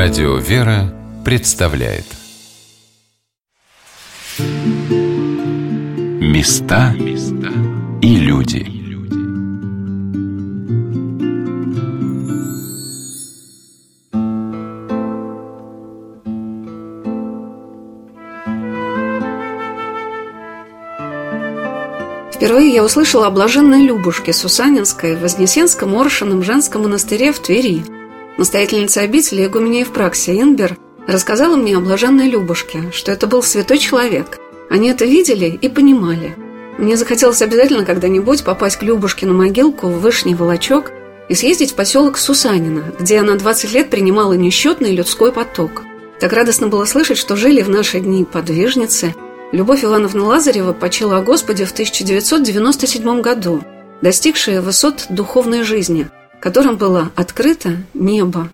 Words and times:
Радио 0.00 0.36
«Вера» 0.36 0.94
представляет. 1.24 2.04
Места 6.20 6.94
и 8.00 8.14
люди. 8.14 8.64
Впервые 22.32 22.72
я 22.72 22.84
услышала 22.84 23.26
о 23.26 23.30
блаженной 23.30 23.82
Любушке 23.82 24.32
Сусанинской 24.32 25.16
в 25.16 25.22
Вознесенском 25.22 25.96
Орошином 25.96 26.44
женском 26.44 26.82
монастыре 26.82 27.32
в 27.32 27.40
Твери– 27.40 27.82
Настоятельница 28.38 29.00
обители 29.00 29.46
Игуменя 29.46 29.80
Евпраксия 29.80 30.40
Инбер 30.40 30.76
рассказала 31.08 31.56
мне 31.56 31.76
о 31.76 31.80
блаженной 31.80 32.28
Любушке, 32.28 32.84
что 32.92 33.10
это 33.10 33.26
был 33.26 33.42
святой 33.42 33.78
человек. 33.78 34.38
Они 34.70 34.88
это 34.88 35.04
видели 35.06 35.58
и 35.60 35.68
понимали. 35.68 36.36
Мне 36.78 36.96
захотелось 36.96 37.42
обязательно 37.42 37.84
когда-нибудь 37.84 38.44
попасть 38.44 38.76
к 38.76 38.84
Любушке 38.84 39.26
на 39.26 39.32
могилку 39.32 39.88
в 39.88 39.98
Вышний 39.98 40.36
Волочок 40.36 40.92
и 41.28 41.34
съездить 41.34 41.72
в 41.72 41.74
поселок 41.74 42.16
Сусанина, 42.16 42.94
где 43.00 43.18
она 43.18 43.34
20 43.34 43.72
лет 43.72 43.90
принимала 43.90 44.34
несчетный 44.34 44.94
людской 44.94 45.32
поток. 45.32 45.82
Так 46.20 46.32
радостно 46.32 46.68
было 46.68 46.84
слышать, 46.84 47.18
что 47.18 47.34
жили 47.34 47.62
в 47.62 47.68
наши 47.68 47.98
дни 47.98 48.24
подвижницы. 48.24 49.16
Любовь 49.50 49.84
Ивановна 49.84 50.24
Лазарева 50.24 50.74
почила 50.74 51.16
о 51.18 51.22
Господе 51.22 51.64
в 51.64 51.72
1997 51.72 53.20
году, 53.20 53.64
достигшая 54.00 54.62
высот 54.62 55.06
духовной 55.10 55.64
жизни– 55.64 56.08
которым 56.40 56.76
было 56.76 57.10
открыто 57.16 57.76
небо. 57.94 58.50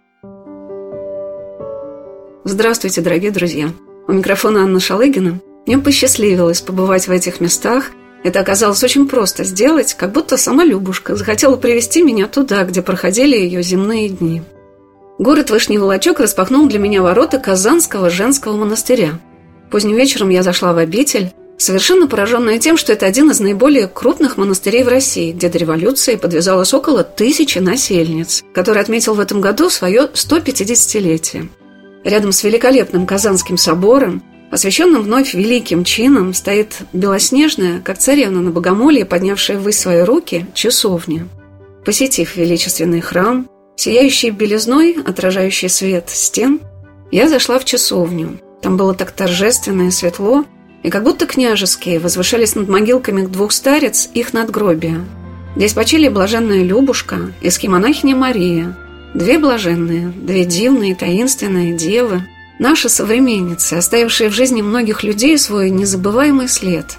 Здравствуйте, 2.44 3.00
дорогие 3.00 3.30
друзья! 3.30 3.70
У 4.06 4.12
микрофона 4.12 4.64
Анна 4.64 4.80
Шалыгина. 4.80 5.40
Мне 5.66 5.78
посчастливилось 5.78 6.60
побывать 6.60 7.08
в 7.08 7.10
этих 7.10 7.40
местах. 7.40 7.90
Это 8.22 8.40
оказалось 8.40 8.82
очень 8.82 9.08
просто 9.08 9.44
сделать, 9.44 9.94
как 9.94 10.12
будто 10.12 10.36
сама 10.36 10.64
Любушка 10.64 11.16
захотела 11.16 11.56
привести 11.56 12.02
меня 12.02 12.26
туда, 12.26 12.64
где 12.64 12.82
проходили 12.82 13.36
ее 13.36 13.62
земные 13.62 14.08
дни. 14.10 14.42
Город 15.18 15.50
Вышний 15.50 15.78
Волочок 15.78 16.20
распахнул 16.20 16.66
для 16.68 16.78
меня 16.78 17.02
ворота 17.02 17.38
Казанского 17.38 18.10
женского 18.10 18.56
монастыря. 18.56 19.20
Поздним 19.70 19.96
вечером 19.96 20.28
я 20.28 20.42
зашла 20.42 20.72
в 20.72 20.78
обитель, 20.78 21.32
совершенно 21.58 22.06
пораженная 22.06 22.58
тем, 22.58 22.76
что 22.76 22.92
это 22.92 23.06
один 23.06 23.30
из 23.30 23.40
наиболее 23.40 23.88
крупных 23.88 24.36
монастырей 24.36 24.82
в 24.82 24.88
России, 24.88 25.32
где 25.32 25.48
до 25.48 25.58
революции 25.58 26.16
подвязалось 26.16 26.74
около 26.74 27.04
тысячи 27.04 27.58
насельниц, 27.58 28.44
который 28.52 28.82
отметил 28.82 29.14
в 29.14 29.20
этом 29.20 29.40
году 29.40 29.70
свое 29.70 30.10
150-летие. 30.12 31.48
Рядом 32.04 32.32
с 32.32 32.44
великолепным 32.44 33.06
Казанским 33.06 33.56
собором, 33.56 34.22
освященным 34.50 35.02
вновь 35.02 35.34
великим 35.34 35.84
чином, 35.84 36.34
стоит 36.34 36.76
белоснежная, 36.92 37.80
как 37.80 37.98
царевна 37.98 38.40
на 38.40 38.50
богомолье, 38.50 39.04
поднявшая 39.04 39.58
ввысь 39.58 39.78
свои 39.78 40.02
руки, 40.02 40.46
часовня. 40.54 41.26
Посетив 41.84 42.36
величественный 42.36 43.00
храм, 43.00 43.48
сияющий 43.76 44.30
белизной, 44.30 44.96
отражающий 45.04 45.68
свет 45.68 46.10
стен, 46.10 46.60
я 47.10 47.28
зашла 47.28 47.58
в 47.58 47.64
часовню. 47.64 48.38
Там 48.60 48.76
было 48.76 48.94
так 48.94 49.12
торжественно 49.12 49.88
и 49.88 49.90
светло, 49.90 50.44
и 50.84 50.90
как 50.90 51.02
будто 51.02 51.26
княжеские 51.26 51.98
возвышались 51.98 52.54
над 52.54 52.68
могилками 52.68 53.26
двух 53.26 53.52
старец 53.52 54.08
их 54.12 54.34
надгробия. 54.34 55.00
Здесь 55.56 55.72
почили 55.72 56.08
блаженная 56.08 56.62
Любушка 56.62 57.32
и 57.40 57.48
скимонахиня 57.48 58.14
Мария, 58.14 58.76
две 59.14 59.38
блаженные, 59.38 60.08
две 60.08 60.44
дивные, 60.44 60.94
таинственные 60.94 61.74
девы, 61.74 62.22
наши 62.58 62.90
современницы, 62.90 63.74
оставившие 63.74 64.28
в 64.28 64.34
жизни 64.34 64.60
многих 64.60 65.02
людей 65.02 65.38
свой 65.38 65.70
незабываемый 65.70 66.48
след. 66.48 66.98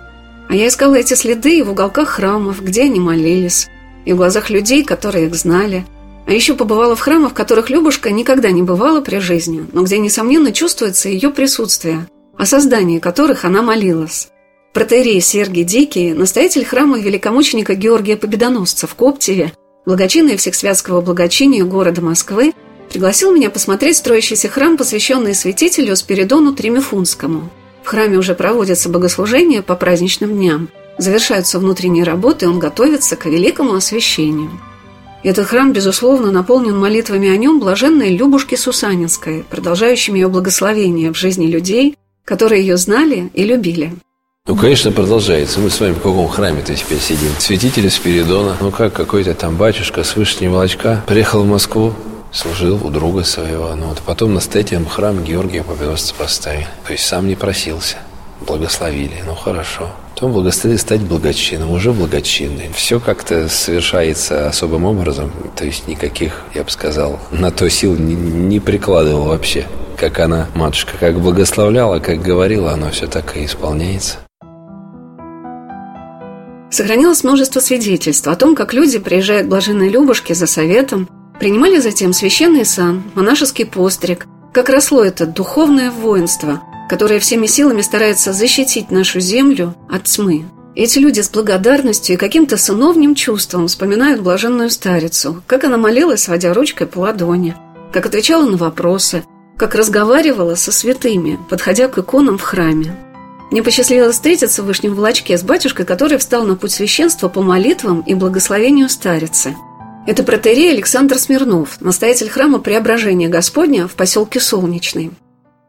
А 0.50 0.56
я 0.56 0.68
искала 0.68 0.96
эти 0.96 1.14
следы 1.14 1.60
и 1.60 1.62
в 1.62 1.72
уголках 1.72 2.10
храмов, 2.10 2.64
где 2.64 2.84
они 2.84 3.00
молились, 3.00 3.68
и 4.04 4.14
в 4.14 4.18
глазах 4.18 4.50
людей, 4.50 4.84
которые 4.84 5.28
их 5.28 5.36
знали. 5.36 5.86
А 6.26 6.32
еще 6.32 6.56
побывала 6.56 6.96
в 6.96 7.02
храмах, 7.02 7.32
в 7.32 7.36
которых 7.36 7.70
Любушка 7.70 8.10
никогда 8.10 8.50
не 8.50 8.64
бывала 8.64 9.02
при 9.02 9.20
жизни, 9.20 9.64
но 9.74 9.84
где, 9.84 10.00
несомненно, 10.00 10.52
чувствуется 10.52 11.08
ее 11.08 11.30
присутствие– 11.30 12.08
о 12.38 12.46
создании 12.46 13.00
которых 13.00 13.46
она 13.46 13.62
молилась. 13.62 14.30
Протеерей 14.74 15.22
Сергий 15.22 15.64
Дикий, 15.64 16.14
настоятель 16.14 16.66
храма 16.66 17.00
великомученика 17.00 17.76
Георгия 17.76 18.18
Победоносца 18.18 18.88
в 18.88 18.96
Коптеве, 18.96 19.54
благочинный 19.86 20.36
Всехсвятского 20.36 21.02
благочиния 21.02 21.64
города 21.64 22.02
Москвы, 22.02 22.54
пригласил 22.90 23.34
меня 23.34 23.50
посмотреть 23.50 23.98
строящийся 23.98 24.50
храм, 24.50 24.78
посвященный 24.78 25.34
святителю 25.34 25.96
Спиридону 25.96 26.54
Тремифунскому. 26.54 27.50
В 27.84 27.88
храме 27.88 28.18
уже 28.18 28.36
проводятся 28.36 28.90
богослужения 28.90 29.62
по 29.62 29.76
праздничным 29.76 30.34
дням, 30.34 30.70
завершаются 30.98 31.60
внутренние 31.60 32.04
работы, 32.04 32.46
и 32.46 32.48
он 32.50 32.60
готовится 32.60 33.16
к 33.16 33.28
великому 33.28 33.76
освящению. 33.76 34.52
Этот 35.24 35.48
храм, 35.48 35.72
безусловно, 35.72 36.32
наполнен 36.32 36.78
молитвами 36.78 37.30
о 37.30 37.38
нем 37.38 37.60
блаженной 37.60 38.16
Любушки 38.16 38.56
Сусанинской, 38.56 39.44
продолжающими 39.50 40.20
ее 40.20 40.28
благословение 40.28 41.12
в 41.12 41.18
жизни 41.18 41.48
людей, 41.48 41.96
которые 42.26 42.62
ее 42.62 42.76
знали 42.76 43.30
и 43.34 43.44
любили. 43.44 43.94
Ну, 44.48 44.56
конечно, 44.56 44.92
продолжается. 44.92 45.60
Мы 45.60 45.70
с 45.70 45.80
вами 45.80 45.94
в 45.94 45.98
каком 45.98 46.28
храме-то 46.28 46.76
теперь 46.76 47.00
сидим? 47.00 47.32
Святителя 47.40 47.90
Спиридона. 47.90 48.58
Ну, 48.60 48.72
как 48.72 48.94
какой-то 48.94 49.34
там 49.34 49.56
батюшка 49.56 50.04
с 50.04 50.16
Вышнего 50.16 50.54
Волочка 50.54 51.04
приехал 51.08 51.44
в 51.44 51.48
Москву, 51.48 51.94
служил 52.32 52.80
у 52.84 52.90
друга 52.90 53.24
своего. 53.24 53.74
Ну, 53.74 53.88
вот 53.88 54.02
потом 54.06 54.30
на 54.30 54.36
настоятелем 54.36 54.86
храм 54.86 55.24
Георгия 55.24 55.64
Победоносца 55.64 56.14
поставили. 56.14 56.68
То 56.86 56.92
есть 56.92 57.06
сам 57.06 57.28
не 57.28 57.36
просился. 57.36 57.98
Благословили. 58.46 59.24
Ну, 59.26 59.34
хорошо. 59.34 59.90
Потом 60.14 60.32
благословили 60.32 60.78
стать 60.78 61.02
благочинным, 61.02 61.72
уже 61.72 61.92
благочинный. 61.92 62.70
Все 62.76 63.00
как-то 63.00 63.50
совершается 63.50 64.48
особым 64.48 64.86
образом. 64.86 65.32
То 65.56 65.66
есть 65.66 65.88
никаких, 65.88 66.44
я 66.54 66.64
бы 66.64 66.70
сказал, 66.70 67.20
на 67.32 67.50
то 67.50 67.68
сил 67.68 67.96
не, 67.96 68.14
не 68.14 68.60
прикладывал 68.60 69.26
вообще 69.26 69.66
как 69.96 70.20
она, 70.20 70.48
матушка, 70.54 70.94
как 71.00 71.20
благословляла, 71.20 72.00
как 72.00 72.22
говорила, 72.22 72.72
оно 72.72 72.92
все 72.92 73.08
так 73.08 73.36
и 73.38 73.46
исполняется. 73.46 74.18
Сохранилось 76.70 77.24
множество 77.24 77.62
свидетельств 77.62 78.28
о 78.28 78.36
том, 78.36 78.56
как 78.56 78.74
люди, 78.74 79.00
приезжая 79.00 79.44
к 79.44 79.48
блаженной 79.48 79.90
Любушке 79.90 80.36
за 80.36 80.46
советом, 80.46 81.08
принимали 81.40 81.80
затем 81.80 82.12
священный 82.12 82.66
сан, 82.66 83.04
монашеский 83.14 83.66
постриг, 83.66 84.28
как 84.54 84.70
росло 84.70 85.04
это 85.04 85.26
духовное 85.26 85.90
воинство, 85.90 86.62
которое 86.90 87.20
всеми 87.20 87.46
силами 87.46 87.82
старается 87.82 88.34
защитить 88.34 88.92
нашу 88.92 89.20
землю 89.20 89.76
от 89.90 90.04
тьмы. 90.04 90.46
Эти 90.76 91.00
люди 91.00 91.22
с 91.22 91.30
благодарностью 91.30 92.16
и 92.16 92.20
каким-то 92.20 92.58
сыновним 92.58 93.16
чувством 93.16 93.68
вспоминают 93.68 94.22
блаженную 94.22 94.70
старицу, 94.70 95.42
как 95.48 95.64
она 95.64 95.78
молилась, 95.78 96.28
водя 96.28 96.54
ручкой 96.54 96.88
по 96.88 97.00
ладони, 97.00 97.56
как 97.94 98.06
отвечала 98.06 98.46
на 98.46 98.58
вопросы– 98.58 99.24
как 99.58 99.76
разговаривала 99.76 100.56
со 100.56 100.72
святыми, 100.72 101.40
подходя 101.50 101.88
к 101.88 101.98
иконам 101.98 102.38
в 102.38 102.42
храме. 102.42 102.96
Мне 103.52 103.64
посчастливилось 103.64 104.16
встретиться 104.16 104.64
в 104.64 104.66
Вышнем 104.66 104.96
Волочке 104.96 105.38
с 105.38 105.44
батюшкой, 105.44 105.86
который 105.86 106.18
встал 106.18 106.44
на 106.44 106.56
путь 106.56 106.72
священства 106.72 107.30
по 107.30 107.42
молитвам 107.42 108.02
и 108.02 108.14
благословению 108.14 108.90
старицы. 108.90 109.56
Это 110.08 110.24
протерей 110.24 110.72
Александр 110.72 111.18
Смирнов, 111.18 111.82
настоятель 111.82 112.30
храма 112.30 112.60
Преображения 112.60 113.28
Господня 113.28 113.88
в 113.88 113.94
поселке 113.94 114.40
Солнечный. 114.40 115.12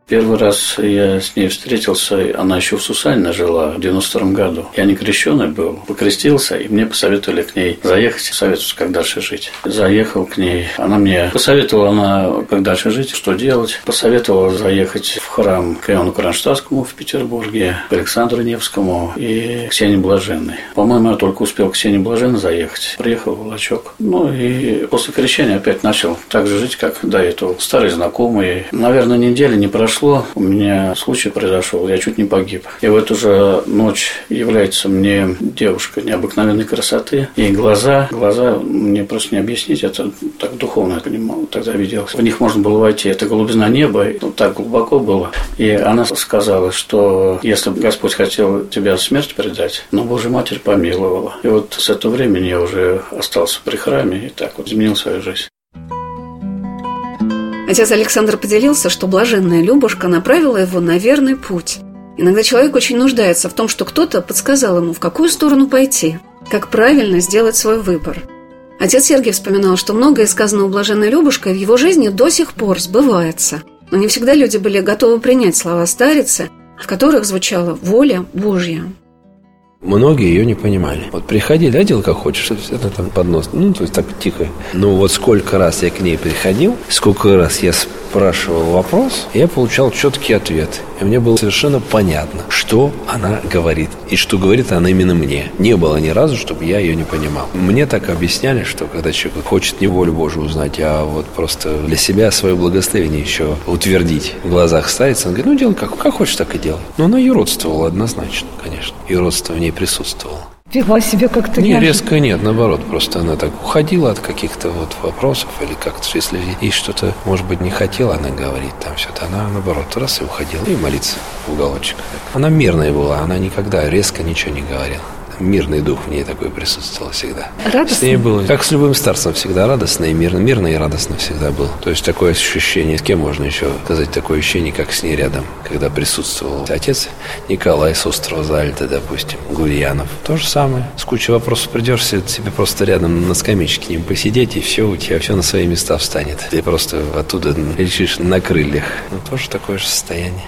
Первый 0.08 0.38
раз 0.38 0.76
я 0.78 1.20
с 1.20 1.34
ней 1.34 1.48
встретился, 1.48 2.32
она 2.38 2.58
еще 2.58 2.76
в 2.76 2.82
Сусальне 2.82 3.32
жила 3.32 3.72
в 3.72 3.80
92 3.80 4.30
году. 4.30 4.66
Я 4.76 4.84
не 4.84 4.94
крещеный 4.94 5.48
был, 5.48 5.80
покрестился, 5.84 6.56
и 6.56 6.68
мне 6.68 6.86
посоветовали 6.86 7.42
к 7.42 7.56
ней 7.56 7.80
заехать, 7.82 8.22
советоваться, 8.22 8.76
как 8.76 8.92
дальше 8.92 9.20
жить. 9.20 9.50
Заехал 9.64 10.24
к 10.24 10.36
ней, 10.36 10.68
она 10.76 10.98
мне 10.98 11.28
посоветовала, 11.32 11.88
она, 11.88 12.44
как 12.48 12.62
дальше 12.62 12.90
жить, 12.90 13.10
что 13.10 13.32
делать. 13.32 13.80
Посоветовала 13.84 14.56
заехать 14.56 15.18
в 15.20 15.26
храм 15.26 15.74
к 15.74 15.90
Иону 15.90 16.12
Кронштадтскому 16.12 16.84
в 16.84 16.94
Петербурге, 16.94 17.74
к 17.90 17.92
Александру 17.92 18.42
Невскому 18.42 19.12
и 19.16 19.66
к 19.66 19.70
Ксении 19.70 19.96
Блаженной. 19.96 20.60
По-моему, 20.76 21.10
я 21.10 21.16
только 21.16 21.42
успел 21.42 21.70
к 21.70 21.72
Ксении 21.72 21.98
Блаженной 21.98 22.38
заехать. 22.38 22.94
Приехал 22.96 23.34
в 23.34 23.40
Волочок. 23.40 23.94
Ну 23.98 24.32
и 24.32 24.86
после 24.86 25.12
крещения 25.12 25.56
опять 25.56 25.82
начал 25.82 26.16
так 26.28 26.46
же 26.46 26.60
жить, 26.60 26.76
как 26.76 27.00
до 27.02 27.18
этого. 27.18 27.56
Старый 27.58 27.90
знакомый. 27.90 28.66
Наверное, 28.70 29.18
недели 29.18 29.56
не 29.56 29.66
прошло 29.66 29.95
прошло, 29.96 30.26
у 30.34 30.40
меня 30.40 30.94
случай 30.94 31.30
произошел, 31.30 31.88
я 31.88 31.96
чуть 31.96 32.18
не 32.18 32.24
погиб. 32.24 32.66
И 32.82 32.86
в 32.86 32.96
эту 32.96 33.14
же 33.14 33.62
ночь 33.66 34.12
является 34.28 34.90
мне 34.90 35.34
девушка 35.40 36.02
необыкновенной 36.02 36.64
красоты. 36.64 37.28
И 37.36 37.48
глаза, 37.48 38.06
глаза, 38.10 38.58
мне 38.58 39.04
просто 39.04 39.34
не 39.34 39.40
объяснить, 39.40 39.82
это 39.84 40.10
так 40.38 40.58
духовно 40.58 40.94
я 40.94 41.00
понимал, 41.00 41.46
тогда 41.46 41.72
виделось. 41.72 42.12
В 42.12 42.22
них 42.22 42.40
можно 42.40 42.62
было 42.62 42.78
войти, 42.78 43.08
это 43.08 43.24
голубизна 43.24 43.70
неба, 43.70 44.06
ну, 44.20 44.32
так 44.32 44.54
глубоко 44.54 45.00
было. 45.00 45.30
И 45.56 45.70
она 45.70 46.04
сказала, 46.04 46.72
что 46.72 47.40
если 47.42 47.70
бы 47.70 47.80
Господь 47.80 48.12
хотел 48.12 48.66
тебя 48.66 48.98
смерть 48.98 49.34
предать, 49.34 49.84
но 49.92 50.04
Божья 50.04 50.28
Матерь 50.28 50.58
помиловала. 50.58 51.36
И 51.42 51.48
вот 51.48 51.74
с 51.78 51.88
этого 51.88 52.12
времени 52.12 52.48
я 52.48 52.60
уже 52.60 53.00
остался 53.10 53.60
при 53.64 53.76
храме 53.76 54.26
и 54.26 54.28
так 54.28 54.58
вот 54.58 54.68
изменил 54.68 54.94
свою 54.94 55.22
жизнь. 55.22 55.46
Отец 57.68 57.90
Александр 57.90 58.36
поделился, 58.36 58.88
что 58.90 59.08
блаженная 59.08 59.60
Любушка 59.60 60.06
направила 60.06 60.56
его 60.56 60.80
на 60.80 60.98
верный 60.98 61.36
путь. 61.36 61.78
Иногда 62.16 62.42
человек 62.42 62.74
очень 62.76 62.96
нуждается 62.96 63.48
в 63.48 63.54
том, 63.54 63.68
что 63.68 63.84
кто-то 63.84 64.22
подсказал 64.22 64.78
ему, 64.78 64.92
в 64.92 65.00
какую 65.00 65.28
сторону 65.28 65.68
пойти, 65.68 66.18
как 66.50 66.68
правильно 66.68 67.20
сделать 67.20 67.56
свой 67.56 67.80
выбор. 67.80 68.22
Отец 68.78 69.06
Сергий 69.06 69.32
вспоминал, 69.32 69.76
что 69.76 69.94
многое 69.94 70.26
сказанного 70.26 70.68
блаженной 70.68 71.10
Любушкой 71.10 71.54
в 71.54 71.56
его 71.56 71.76
жизни 71.76 72.08
до 72.08 72.28
сих 72.28 72.52
пор 72.52 72.78
сбывается. 72.78 73.62
Но 73.90 73.98
не 73.98 74.06
всегда 74.06 74.34
люди 74.34 74.58
были 74.58 74.80
готовы 74.80 75.18
принять 75.18 75.56
слова 75.56 75.86
старицы, 75.86 76.50
в 76.78 76.86
которых 76.86 77.24
звучала 77.24 77.74
воля 77.74 78.24
Божья. 78.32 78.84
Многие 79.86 80.26
ее 80.26 80.44
не 80.44 80.56
понимали. 80.56 81.04
Вот 81.12 81.24
приходили, 81.24 81.76
одел 81.76 82.02
как 82.02 82.16
хочешь, 82.16 82.50
это 82.50 82.90
там 82.90 83.08
под 83.08 83.28
нос. 83.28 83.50
Ну, 83.52 83.72
то 83.72 83.82
есть 83.82 83.94
так 83.94 84.04
тихо. 84.18 84.48
Ну, 84.72 84.96
вот 84.96 85.12
сколько 85.12 85.58
раз 85.58 85.84
я 85.84 85.90
к 85.90 86.00
ней 86.00 86.18
приходил, 86.18 86.76
сколько 86.88 87.36
раз 87.36 87.60
я 87.60 87.72
спрашивал 87.72 88.64
вопрос, 88.72 89.28
я 89.32 89.46
получал 89.46 89.92
четкий 89.92 90.32
ответ. 90.32 90.80
И 91.00 91.04
мне 91.04 91.20
было 91.20 91.36
совершенно 91.36 91.80
понятно, 91.80 92.42
что 92.48 92.92
она 93.06 93.40
говорит. 93.50 93.90
И 94.10 94.16
что 94.16 94.38
говорит 94.38 94.72
она 94.72 94.90
именно 94.90 95.14
мне. 95.14 95.50
Не 95.58 95.76
было 95.76 95.96
ни 95.96 96.08
разу, 96.08 96.36
чтобы 96.36 96.64
я 96.64 96.78
ее 96.78 96.96
не 96.96 97.04
понимал. 97.04 97.48
Мне 97.54 97.86
так 97.86 98.08
объясняли, 98.08 98.64
что 98.64 98.86
когда 98.86 99.12
человек 99.12 99.44
хочет 99.44 99.80
не 99.80 99.86
волю 99.86 100.12
Божию 100.12 100.44
узнать, 100.44 100.78
а 100.80 101.04
вот 101.04 101.26
просто 101.26 101.78
для 101.78 101.96
себя 101.96 102.30
свое 102.30 102.54
благословение 102.54 103.20
еще 103.20 103.56
утвердить 103.66 104.34
в 104.42 104.50
глазах 104.50 104.88
ставится, 104.88 105.28
он 105.28 105.34
говорит, 105.34 105.52
ну, 105.52 105.58
делай 105.58 105.74
как, 105.74 105.96
как 105.96 106.14
хочешь, 106.14 106.36
так 106.36 106.54
и 106.54 106.58
делай. 106.58 106.80
Но 106.96 107.06
она 107.06 107.20
и 107.20 107.30
родствовала 107.30 107.88
однозначно, 107.88 108.48
конечно. 108.62 108.96
И 109.08 109.16
родство 109.16 109.54
в 109.54 109.58
ней 109.58 109.72
присутствовало 109.72 110.55
вела 110.72 111.00
себя 111.00 111.28
как-то 111.28 111.60
Не, 111.60 111.78
резко 111.80 112.18
нет, 112.20 112.42
наоборот, 112.42 112.84
просто 112.84 113.20
она 113.20 113.36
так 113.36 113.50
уходила 113.62 114.10
от 114.10 114.18
каких-то 114.18 114.70
вот 114.70 114.96
вопросов 115.02 115.48
или 115.60 115.74
как-то, 115.74 116.06
если 116.14 116.38
ей 116.60 116.70
что-то, 116.70 117.14
может 117.24 117.46
быть, 117.46 117.60
не 117.60 117.70
хотела 117.70 118.14
она 118.14 118.30
говорить 118.30 118.78
там 118.80 118.94
все-то, 118.96 119.26
она, 119.26 119.48
наоборот, 119.48 119.96
раз 119.96 120.20
и 120.20 120.24
уходила. 120.24 120.64
И 120.64 120.76
молиться 120.76 121.16
в 121.46 121.52
уголочек. 121.52 121.96
Она 122.34 122.48
мирная 122.48 122.92
была, 122.92 123.20
она 123.20 123.38
никогда 123.38 123.88
резко 123.88 124.22
ничего 124.22 124.54
не 124.54 124.62
говорила 124.62 125.02
мирный 125.40 125.80
дух 125.80 126.06
в 126.06 126.10
ней 126.10 126.24
такой 126.24 126.50
присутствовал 126.50 127.12
всегда. 127.12 127.48
Радостно? 127.64 127.96
С 127.96 128.02
ней 128.02 128.16
было, 128.16 128.44
как 128.44 128.64
с 128.64 128.70
любым 128.70 128.94
старцем, 128.94 129.32
всегда 129.34 129.66
радостно 129.66 130.04
и 130.06 130.12
мирно. 130.12 130.38
Мирно 130.38 130.66
и 130.68 130.74
радостно 130.74 131.16
всегда 131.16 131.50
был. 131.50 131.68
То 131.82 131.90
есть 131.90 132.04
такое 132.04 132.32
ощущение, 132.32 132.98
с 132.98 133.02
кем 133.02 133.20
можно 133.20 133.44
еще 133.44 133.70
сказать 133.84 134.10
такое 134.10 134.38
ощущение, 134.38 134.72
как 134.72 134.92
с 134.92 135.02
ней 135.02 135.16
рядом, 135.16 135.44
когда 135.64 135.90
присутствовал 135.90 136.66
отец 136.68 137.08
Николай 137.48 137.94
с 137.94 138.06
острова 138.06 138.44
Зальта, 138.44 138.86
допустим, 138.86 139.38
Гурьянов. 139.50 140.08
То 140.24 140.36
же 140.36 140.46
самое. 140.46 140.88
С 140.96 141.04
кучей 141.04 141.32
вопросов 141.32 141.70
придешься, 141.70 142.20
тебе 142.20 142.50
просто 142.50 142.84
рядом 142.84 143.28
на 143.28 143.34
скамеечке 143.34 143.86
к 143.86 143.88
ним 143.90 144.02
посидеть, 144.02 144.56
и 144.56 144.60
все, 144.60 144.88
у 144.88 144.96
тебя 144.96 145.18
все 145.18 145.36
на 145.36 145.42
свои 145.42 145.66
места 145.66 145.98
встанет. 145.98 146.46
Ты 146.50 146.62
просто 146.62 147.02
оттуда 147.18 147.54
летишь 147.76 148.18
на 148.18 148.40
крыльях. 148.40 148.84
Ну, 149.10 149.18
тоже 149.28 149.48
такое 149.48 149.78
же 149.78 149.86
состояние. 149.86 150.44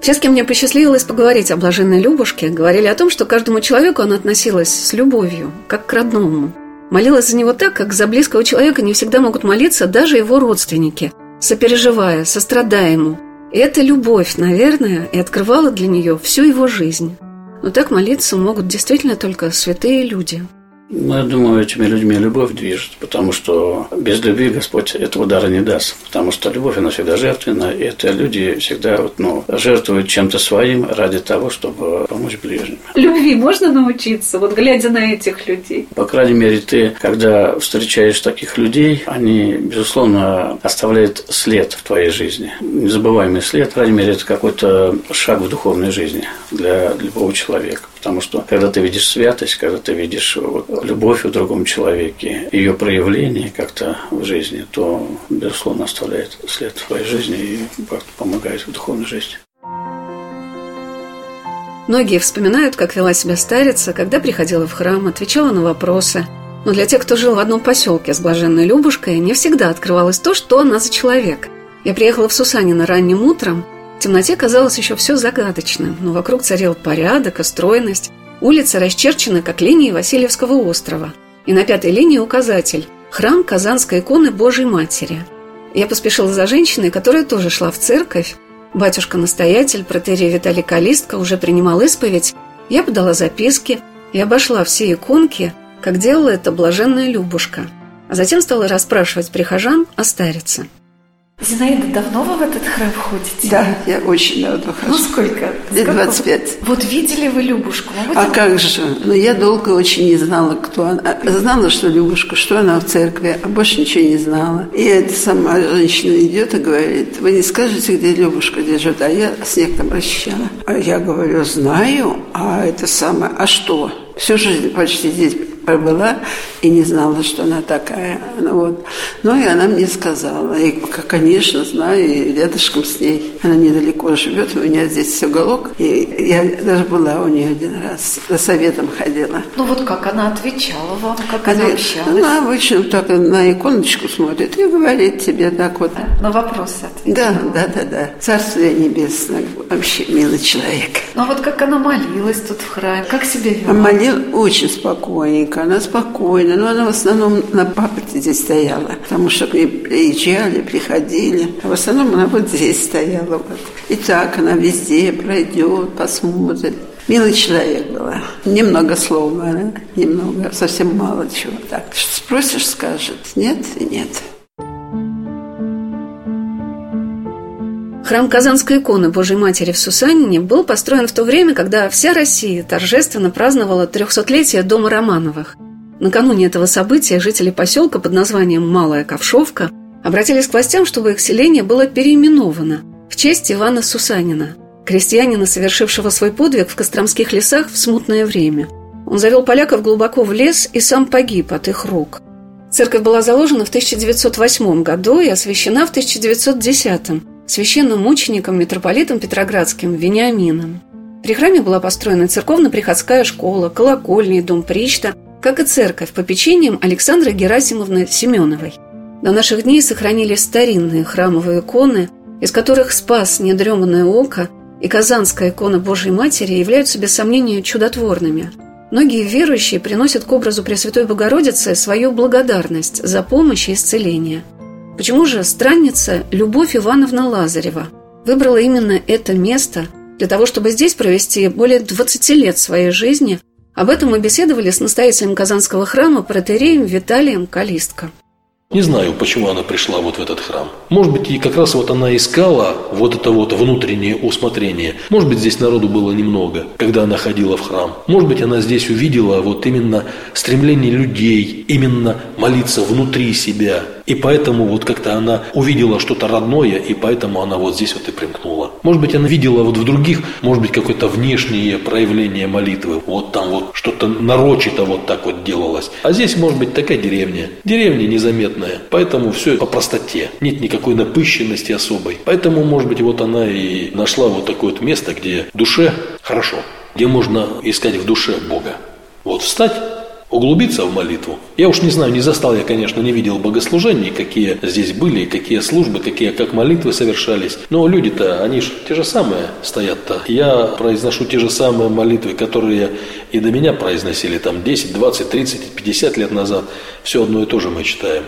Все, 0.00 0.14
с 0.14 0.18
кем 0.18 0.32
мне 0.32 0.44
посчастливилось 0.44 1.04
поговорить 1.04 1.50
о 1.50 1.56
блаженной 1.56 2.00
Любушке, 2.00 2.48
говорили 2.48 2.86
о 2.86 2.94
том, 2.94 3.10
что 3.10 3.24
к 3.24 3.28
каждому 3.28 3.60
человеку 3.60 4.02
она 4.02 4.16
относилась 4.16 4.68
с 4.68 4.92
любовью, 4.92 5.52
как 5.66 5.86
к 5.86 5.92
родному. 5.92 6.52
Молилась 6.90 7.28
за 7.28 7.36
него 7.36 7.52
так, 7.52 7.74
как 7.74 7.92
за 7.92 8.06
близкого 8.06 8.44
человека 8.44 8.80
не 8.80 8.92
всегда 8.92 9.20
могут 9.20 9.44
молиться 9.44 9.86
даже 9.86 10.16
его 10.16 10.38
родственники, 10.38 11.12
сопереживая, 11.40 12.24
сострадая 12.24 12.92
ему. 12.92 13.18
И 13.52 13.58
эта 13.58 13.82
любовь, 13.82 14.36
наверное, 14.36 15.08
и 15.12 15.18
открывала 15.18 15.70
для 15.70 15.88
нее 15.88 16.18
всю 16.22 16.44
его 16.44 16.66
жизнь. 16.66 17.16
Но 17.62 17.70
так 17.70 17.90
молиться 17.90 18.36
могут 18.36 18.68
действительно 18.68 19.16
только 19.16 19.50
святые 19.50 20.04
люди– 20.04 20.46
ну, 20.90 21.16
я 21.16 21.22
думаю, 21.22 21.62
этими 21.62 21.86
людьми 21.86 22.16
любовь 22.16 22.52
движет, 22.52 22.92
потому 22.98 23.32
что 23.32 23.88
без 23.96 24.22
любви 24.24 24.50
Господь 24.50 24.94
этого 24.94 25.26
дара 25.26 25.48
не 25.48 25.60
даст. 25.60 25.96
Потому 26.04 26.32
что 26.32 26.50
любовь, 26.50 26.78
она 26.78 26.90
всегда 26.90 27.16
жертвенна, 27.16 27.70
и 27.70 27.84
это 27.84 28.10
люди 28.10 28.56
всегда 28.58 28.96
вот, 28.96 29.18
ну, 29.18 29.44
жертвуют 29.48 30.08
чем-то 30.08 30.38
своим 30.38 30.88
ради 30.88 31.20
того, 31.20 31.50
чтобы 31.50 32.06
помочь 32.08 32.38
ближним. 32.42 32.78
Любви 32.94 33.34
можно 33.34 33.72
научиться, 33.72 34.38
вот 34.38 34.54
глядя 34.54 34.90
на 34.90 35.12
этих 35.12 35.46
людей? 35.46 35.86
По 35.94 36.04
крайней 36.04 36.34
мере, 36.34 36.58
ты, 36.58 36.94
когда 37.00 37.58
встречаешь 37.58 38.20
таких 38.20 38.56
людей, 38.58 39.02
они, 39.06 39.52
безусловно, 39.54 40.58
оставляют 40.62 41.24
след 41.28 41.72
в 41.72 41.82
твоей 41.82 42.10
жизни. 42.10 42.52
Незабываемый 42.60 43.42
след, 43.42 43.68
по 43.68 43.74
крайней 43.74 43.92
мере, 43.92 44.12
это 44.12 44.24
какой-то 44.24 44.96
шаг 45.10 45.40
в 45.40 45.48
духовной 45.48 45.90
жизни 45.90 46.24
для 46.50 46.92
любого 46.94 47.32
человека. 47.32 47.82
Потому 47.98 48.20
что 48.20 48.44
когда 48.48 48.70
ты 48.70 48.80
видишь 48.80 49.08
святость, 49.08 49.56
когда 49.56 49.78
ты 49.78 49.92
видишь 49.92 50.36
вот, 50.36 50.66
любовь 50.84 51.24
в 51.24 51.30
другом 51.30 51.64
человеке, 51.64 52.48
ее 52.52 52.74
проявление 52.74 53.52
как-то 53.54 53.98
в 54.10 54.24
жизни, 54.24 54.64
то, 54.70 55.06
безусловно, 55.28 55.84
оставляет 55.84 56.38
след 56.46 56.72
в 56.76 56.86
твоей 56.86 57.04
жизни 57.04 57.36
и 57.36 57.58
помогает 58.16 58.66
в 58.66 58.72
духовной 58.72 59.04
жизни. 59.04 59.36
Многие 61.88 62.18
вспоминают, 62.18 62.76
как 62.76 62.94
вела 62.94 63.14
себя 63.14 63.36
старица, 63.36 63.92
когда 63.92 64.20
приходила 64.20 64.66
в 64.66 64.72
храм, 64.72 65.06
отвечала 65.06 65.50
на 65.52 65.62
вопросы. 65.62 66.26
Но 66.66 66.72
для 66.72 66.86
тех, 66.86 67.02
кто 67.02 67.16
жил 67.16 67.34
в 67.34 67.38
одном 67.38 67.60
поселке 67.60 68.12
с 68.12 68.20
блаженной 68.20 68.66
Любушкой, 68.66 69.18
не 69.18 69.32
всегда 69.32 69.70
открывалось 69.70 70.18
то, 70.18 70.34
что 70.34 70.60
она 70.60 70.78
за 70.80 70.90
человек. 70.90 71.48
Я 71.84 71.94
приехала 71.94 72.28
в 72.28 72.32
Сусанино 72.32 72.86
ранним 72.86 73.22
утром– 73.22 73.64
в 73.98 74.00
темноте 74.00 74.36
казалось 74.36 74.78
еще 74.78 74.94
все 74.94 75.16
загадочным, 75.16 75.96
но 76.00 76.12
вокруг 76.12 76.42
царил 76.42 76.76
порядок 76.76 77.40
и 77.40 77.42
стройность. 77.42 78.12
Улицы 78.40 78.78
расчерчены, 78.78 79.42
как 79.42 79.60
линии 79.60 79.90
Васильевского 79.90 80.52
острова. 80.52 81.12
И 81.46 81.52
на 81.52 81.64
пятой 81.64 81.90
линии 81.90 82.18
указатель– 82.18 82.86
храм 83.10 83.42
Казанской 83.42 83.98
иконы 83.98 84.30
Божьей 84.30 84.66
Матери. 84.66 85.18
Я 85.74 85.88
поспешила 85.88 86.32
за 86.32 86.46
женщиной, 86.46 86.92
которая 86.92 87.24
тоже 87.24 87.50
шла 87.50 87.72
в 87.72 87.78
церковь. 87.78 88.36
Батюшка-настоятель, 88.72 89.82
протерей 89.82 90.30
Виталий 90.30 90.62
Калистко, 90.62 91.16
уже 91.16 91.36
принимал 91.36 91.80
исповедь. 91.80 92.36
Я 92.68 92.84
подала 92.84 93.14
записки 93.14 93.80
и 94.12 94.20
обошла 94.20 94.62
все 94.62 94.92
иконки, 94.92 95.52
как 95.80 95.98
делала 95.98 96.28
это 96.28 96.52
блаженная 96.52 97.08
Любушка. 97.08 97.62
А 98.08 98.14
затем 98.14 98.42
стала 98.42 98.68
расспрашивать 98.68 99.32
прихожан 99.32 99.86
о 99.96 100.04
старице. 100.04 100.68
Зинаида, 101.40 101.86
давно 101.94 102.24
вы 102.24 102.36
в 102.36 102.42
этот 102.42 102.64
храм 102.64 102.90
ходите? 102.92 103.48
Да, 103.48 103.64
я 103.86 103.98
очень 103.98 104.42
давно 104.42 104.72
хожу. 104.72 104.90
Ну, 104.90 104.98
сколько? 104.98 105.52
Лет 105.70 105.88
25. 105.88 106.58
Вот 106.62 106.84
видели 106.84 107.28
вы 107.28 107.42
Любушку? 107.42 107.92
А 108.16 108.24
как 108.26 108.58
же? 108.58 108.96
Но 109.04 109.14
я 109.14 109.34
долго 109.34 109.68
очень 109.70 110.06
не 110.06 110.16
знала, 110.16 110.56
кто 110.56 110.86
она. 110.86 111.16
Знала, 111.24 111.70
что 111.70 111.86
Любушка, 111.86 112.34
что 112.34 112.58
она 112.58 112.80
в 112.80 112.86
церкви, 112.86 113.38
а 113.40 113.48
больше 113.48 113.80
ничего 113.80 114.02
не 114.02 114.16
знала. 114.16 114.68
И 114.74 114.82
эта 114.82 115.14
сама 115.14 115.60
женщина 115.60 116.18
идет 116.18 116.54
и 116.54 116.58
говорит, 116.58 117.20
вы 117.20 117.30
не 117.30 117.42
скажете, 117.42 117.96
где 117.96 118.14
Любушка 118.14 118.58
лежит? 118.60 119.00
А 119.00 119.08
я 119.08 119.30
снег 119.44 119.76
там 119.76 119.92
расчищала. 119.92 120.48
А 120.66 120.76
я 120.76 120.98
говорю, 120.98 121.44
знаю, 121.44 122.16
а 122.34 122.66
это 122.66 122.88
самое, 122.88 123.30
а 123.38 123.46
что? 123.46 123.92
Всю 124.16 124.36
жизнь 124.38 124.70
почти 124.70 125.08
здесь 125.12 125.36
пробыла 125.68 126.16
и 126.62 126.70
не 126.70 126.82
знала, 126.82 127.22
что 127.22 127.42
она 127.42 127.60
такая. 127.60 128.18
Ну, 128.40 128.54
вот. 128.54 128.84
ну 129.22 129.38
и 129.38 129.44
она 129.44 129.64
мне 129.64 129.86
сказала. 129.86 130.54
И, 130.54 130.72
конечно, 131.06 131.62
знаю, 131.62 132.04
и 132.04 132.32
рядышком 132.32 132.84
с 132.84 133.00
ней. 133.00 133.34
Она 133.42 133.54
недалеко 133.54 134.16
живет, 134.16 134.56
у 134.56 134.60
меня 134.60 134.86
здесь 134.86 135.22
уголок. 135.22 135.70
И 135.76 136.26
я 136.30 136.64
даже 136.64 136.84
была 136.84 137.20
у 137.20 137.28
нее 137.28 137.50
один 137.50 137.82
раз, 137.82 138.18
за 138.28 138.38
советом 138.38 138.88
ходила. 138.96 139.42
Ну 139.56 139.64
вот 139.64 139.82
как 139.84 140.06
она 140.06 140.28
отвечала 140.28 140.94
вам, 141.02 141.16
как 141.30 141.46
она, 141.46 141.64
она 141.64 141.74
общалась? 141.74 142.22
Ну, 142.22 142.38
обычно 142.38 142.82
так 142.84 143.08
на 143.08 143.52
иконочку 143.52 144.08
смотрит 144.08 144.56
и 144.56 144.66
говорит 144.66 145.20
тебе 145.20 145.50
так 145.50 145.78
вот. 145.80 145.92
На 146.22 146.30
вопросы 146.30 146.84
отвечала? 146.84 147.34
Да, 147.34 147.50
да, 147.54 147.66
да, 147.74 147.84
да. 147.84 148.10
Царствие 148.20 148.72
небесное. 148.72 149.44
Вообще 149.68 150.06
милый 150.08 150.38
человек. 150.38 151.02
Ну 151.14 151.22
а 151.22 151.26
вот 151.26 151.40
как 151.40 151.60
она 151.60 151.78
молилась 151.78 152.40
тут 152.40 152.58
в 152.58 152.68
храме, 152.68 153.04
как 153.04 153.24
себя 153.24 153.50
вела? 153.50 153.74
Молилась 153.74 154.24
очень 154.32 154.68
спокойненько 154.68 155.57
девочка, 155.58 155.62
она 155.62 155.80
спокойная, 155.80 156.56
но 156.56 156.68
она 156.68 156.84
в 156.84 156.88
основном 156.88 157.42
на 157.52 157.64
папорте 157.64 158.20
здесь 158.20 158.40
стояла, 158.40 158.96
потому 159.02 159.30
что 159.30 159.46
приезжали, 159.46 160.62
приходили. 160.62 161.54
А 161.62 161.68
в 161.68 161.72
основном 161.72 162.14
она 162.14 162.26
вот 162.26 162.48
здесь 162.48 162.84
стояла. 162.84 163.38
Вот. 163.38 163.58
И 163.88 163.96
так 163.96 164.38
она 164.38 164.52
везде 164.52 165.12
пройдет, 165.12 165.94
посмотрит. 165.96 166.74
Милый 167.08 167.32
человек 167.32 167.90
была. 167.90 168.22
Немного 168.44 168.94
слов, 168.94 169.38
да? 169.38 169.72
немного, 169.96 170.52
совсем 170.52 170.96
мало 170.96 171.26
чего. 171.30 171.54
Так, 171.70 171.86
спросишь, 171.94 172.66
скажет. 172.66 173.16
Нет 173.34 173.64
и 173.78 173.84
нет. 173.84 174.08
Храм 178.08 178.30
Казанской 178.30 178.78
иконы 178.78 179.10
Божьей 179.10 179.36
Матери 179.36 179.70
в 179.70 179.78
Сусанине 179.78 180.40
был 180.40 180.64
построен 180.64 181.06
в 181.06 181.12
то 181.12 181.24
время, 181.24 181.54
когда 181.54 181.90
вся 181.90 182.14
Россия 182.14 182.62
торжественно 182.62 183.30
праздновала 183.30 183.86
трехсотлетие 183.86 184.62
дома 184.62 184.88
Романовых. 184.88 185.56
Накануне 186.00 186.46
этого 186.46 186.64
события 186.64 187.20
жители 187.20 187.50
поселка 187.50 187.98
под 187.98 188.14
названием 188.14 188.66
Малая 188.66 189.04
Ковшовка 189.04 189.70
обратились 190.02 190.46
к 190.46 190.54
властям, 190.54 190.86
чтобы 190.86 191.12
их 191.12 191.20
селение 191.20 191.62
было 191.62 191.86
переименовано 191.86 192.80
в 193.10 193.16
честь 193.16 193.52
Ивана 193.52 193.82
Сусанина, 193.82 194.56
крестьянина, 194.86 195.44
совершившего 195.44 196.08
свой 196.08 196.32
подвиг 196.32 196.70
в 196.70 196.76
Костромских 196.76 197.34
лесах 197.34 197.70
в 197.70 197.76
смутное 197.76 198.24
время. 198.24 198.68
Он 199.04 199.18
завел 199.18 199.42
поляков 199.42 199.82
глубоко 199.82 200.24
в 200.24 200.32
лес 200.32 200.70
и 200.72 200.80
сам 200.80 201.04
погиб 201.04 201.52
от 201.52 201.68
их 201.68 201.84
рук. 201.84 202.22
Церковь 202.70 203.02
была 203.02 203.20
заложена 203.20 203.66
в 203.66 203.68
1908 203.68 204.82
году 204.82 205.20
и 205.20 205.28
освящена 205.28 205.84
в 205.84 205.90
1910 205.90 207.37
священным 207.48 208.00
мучеником 208.00 208.58
митрополитом 208.58 209.18
Петроградским 209.18 209.94
Вениамином. 209.94 210.80
При 211.22 211.34
храме 211.34 211.60
была 211.60 211.80
построена 211.80 212.28
церковно-приходская 212.28 213.24
школа, 213.24 213.68
колокольня 213.68 214.42
дом 214.42 214.62
причта, 214.62 215.14
как 215.40 215.60
и 215.60 215.64
церковь 215.64 216.10
по 216.10 216.22
печеньям 216.22 216.78
Александры 216.80 217.32
Герасимовны 217.32 218.06
Семеновой. 218.06 218.74
До 219.22 219.32
наших 219.32 219.64
дней 219.64 219.82
сохранились 219.82 220.42
старинные 220.42 221.04
храмовые 221.04 221.60
иконы, 221.60 222.08
из 222.40 222.52
которых 222.52 222.92
«Спас 222.92 223.40
недреманное 223.40 224.04
око» 224.04 224.48
и 224.80 224.88
«Казанская 224.88 225.50
икона 225.50 225.80
Божьей 225.80 226.12
Матери» 226.12 226.54
являются 226.54 226.98
без 226.98 227.14
сомнения 227.14 227.62
чудотворными. 227.62 228.52
Многие 228.90 229.22
верующие 229.22 229.80
приносят 229.80 230.24
к 230.24 230.32
образу 230.32 230.62
Пресвятой 230.62 231.04
Богородицы 231.04 231.74
свою 231.74 232.12
благодарность 232.12 233.04
за 233.04 233.22
помощь 233.22 233.68
и 233.68 233.74
исцеление. 233.74 234.44
Почему 234.98 235.26
же 235.26 235.44
странница 235.44 236.24
Любовь 236.32 236.74
Ивановна 236.74 237.28
Лазарева 237.28 237.86
выбрала 238.26 238.56
именно 238.56 239.00
это 239.06 239.32
место 239.32 239.86
для 240.18 240.26
того, 240.26 240.44
чтобы 240.44 240.72
здесь 240.72 240.94
провести 240.94 241.46
более 241.46 241.78
20 241.78 242.28
лет 242.30 242.58
своей 242.58 242.90
жизни? 242.90 243.38
Об 243.74 243.90
этом 243.90 244.10
мы 244.10 244.18
беседовали 244.18 244.70
с 244.70 244.80
настоятелем 244.80 245.36
Казанского 245.36 245.86
храма 245.86 246.22
протереем 246.22 246.84
Виталием 246.84 247.46
Калистко. 247.46 248.10
Не 248.70 248.82
знаю, 248.82 249.14
почему 249.14 249.48
она 249.48 249.62
пришла 249.62 250.00
вот 250.00 250.18
в 250.18 250.20
этот 250.20 250.40
храм. 250.40 250.68
Может 250.88 251.12
быть, 251.12 251.30
и 251.30 251.38
как 251.38 251.56
раз 251.56 251.74
вот 251.74 251.90
она 251.90 252.14
искала 252.16 252.76
вот 252.90 253.14
это 253.14 253.30
вот 253.30 253.52
внутреннее 253.52 254.16
усмотрение. 254.16 254.96
Может 255.10 255.28
быть, 255.28 255.38
здесь 255.38 255.60
народу 255.60 255.88
было 255.88 256.10
немного, 256.10 256.66
когда 256.76 257.04
она 257.04 257.16
ходила 257.16 257.56
в 257.56 257.62
храм. 257.62 257.96
Может 258.08 258.28
быть, 258.28 258.42
она 258.42 258.60
здесь 258.60 258.90
увидела 258.90 259.40
вот 259.42 259.64
именно 259.64 260.04
стремление 260.34 260.90
людей, 260.90 261.64
именно 261.68 262.16
молиться 262.36 262.82
внутри 262.82 263.32
себя, 263.32 263.84
и 264.08 264.14
поэтому 264.14 264.64
вот 264.64 264.86
как-то 264.86 265.14
она 265.14 265.44
увидела 265.52 266.00
что-то 266.00 266.28
родное, 266.28 266.76
и 266.76 266.94
поэтому 266.94 267.42
она 267.42 267.58
вот 267.58 267.74
здесь 267.74 267.92
вот 267.92 268.08
и 268.08 268.10
примкнула. 268.10 268.70
Может 268.82 269.02
быть, 269.02 269.14
она 269.14 269.28
видела 269.28 269.62
вот 269.62 269.76
в 269.76 269.84
других, 269.84 270.22
может 270.40 270.62
быть, 270.62 270.72
какое-то 270.72 271.08
внешнее 271.08 271.76
проявление 271.78 272.46
молитвы. 272.46 273.02
Вот 273.06 273.32
там 273.32 273.50
вот 273.50 273.70
что-то 273.74 274.08
нарочито 274.08 274.84
вот 274.84 275.04
так 275.04 275.26
вот 275.26 275.44
делалось. 275.44 275.90
А 276.02 276.12
здесь, 276.12 276.38
может 276.38 276.58
быть, 276.58 276.72
такая 276.72 276.96
деревня. 276.96 277.50
Деревня 277.64 278.06
незаметная, 278.06 278.80
поэтому 278.88 279.30
все 279.32 279.58
по 279.58 279.66
простоте. 279.66 280.30
Нет 280.40 280.62
никакой 280.62 280.94
напыщенности 280.94 281.72
особой. 281.72 282.16
Поэтому, 282.24 282.64
может 282.64 282.88
быть, 282.88 283.02
вот 283.02 283.20
она 283.20 283.46
и 283.46 283.90
нашла 283.94 284.28
вот 284.28 284.46
такое 284.46 284.70
вот 284.70 284.80
место, 284.80 285.12
где 285.12 285.46
душе 285.52 285.92
хорошо, 286.22 286.56
где 286.94 287.06
можно 287.06 287.46
искать 287.62 287.96
в 287.96 288.06
душе 288.06 288.36
Бога. 288.48 288.76
Вот 289.24 289.42
встать 289.42 289.97
углубиться 290.30 290.84
в 290.84 290.92
молитву. 290.92 291.38
Я 291.56 291.68
уж 291.68 291.82
не 291.82 291.90
знаю, 291.90 292.12
не 292.12 292.20
застал 292.20 292.54
я, 292.54 292.62
конечно, 292.62 293.00
не 293.00 293.12
видел 293.12 293.38
богослужений, 293.38 294.10
какие 294.10 294.58
здесь 294.62 294.92
были, 294.92 295.24
какие 295.24 295.60
службы, 295.60 296.00
какие, 296.00 296.30
как 296.30 296.52
молитвы 296.52 296.92
совершались. 296.92 297.58
Но 297.70 297.86
люди-то, 297.88 298.42
они 298.42 298.60
же 298.60 298.72
те 298.86 298.94
же 298.94 299.04
самые 299.04 299.48
стоят-то. 299.62 300.22
Я 300.28 300.66
произношу 300.78 301.24
те 301.24 301.38
же 301.38 301.50
самые 301.50 301.88
молитвы, 301.88 302.34
которые 302.34 302.90
и 303.32 303.40
до 303.40 303.50
меня 303.50 303.72
произносили 303.72 304.38
там 304.38 304.62
10, 304.62 304.92
20, 304.92 305.30
30, 305.30 305.70
50 305.74 306.16
лет 306.16 306.30
назад. 306.30 306.64
Все 307.02 307.22
одно 307.22 307.42
и 307.42 307.46
то 307.46 307.58
же 307.60 307.70
мы 307.70 307.84
читаем. 307.84 308.24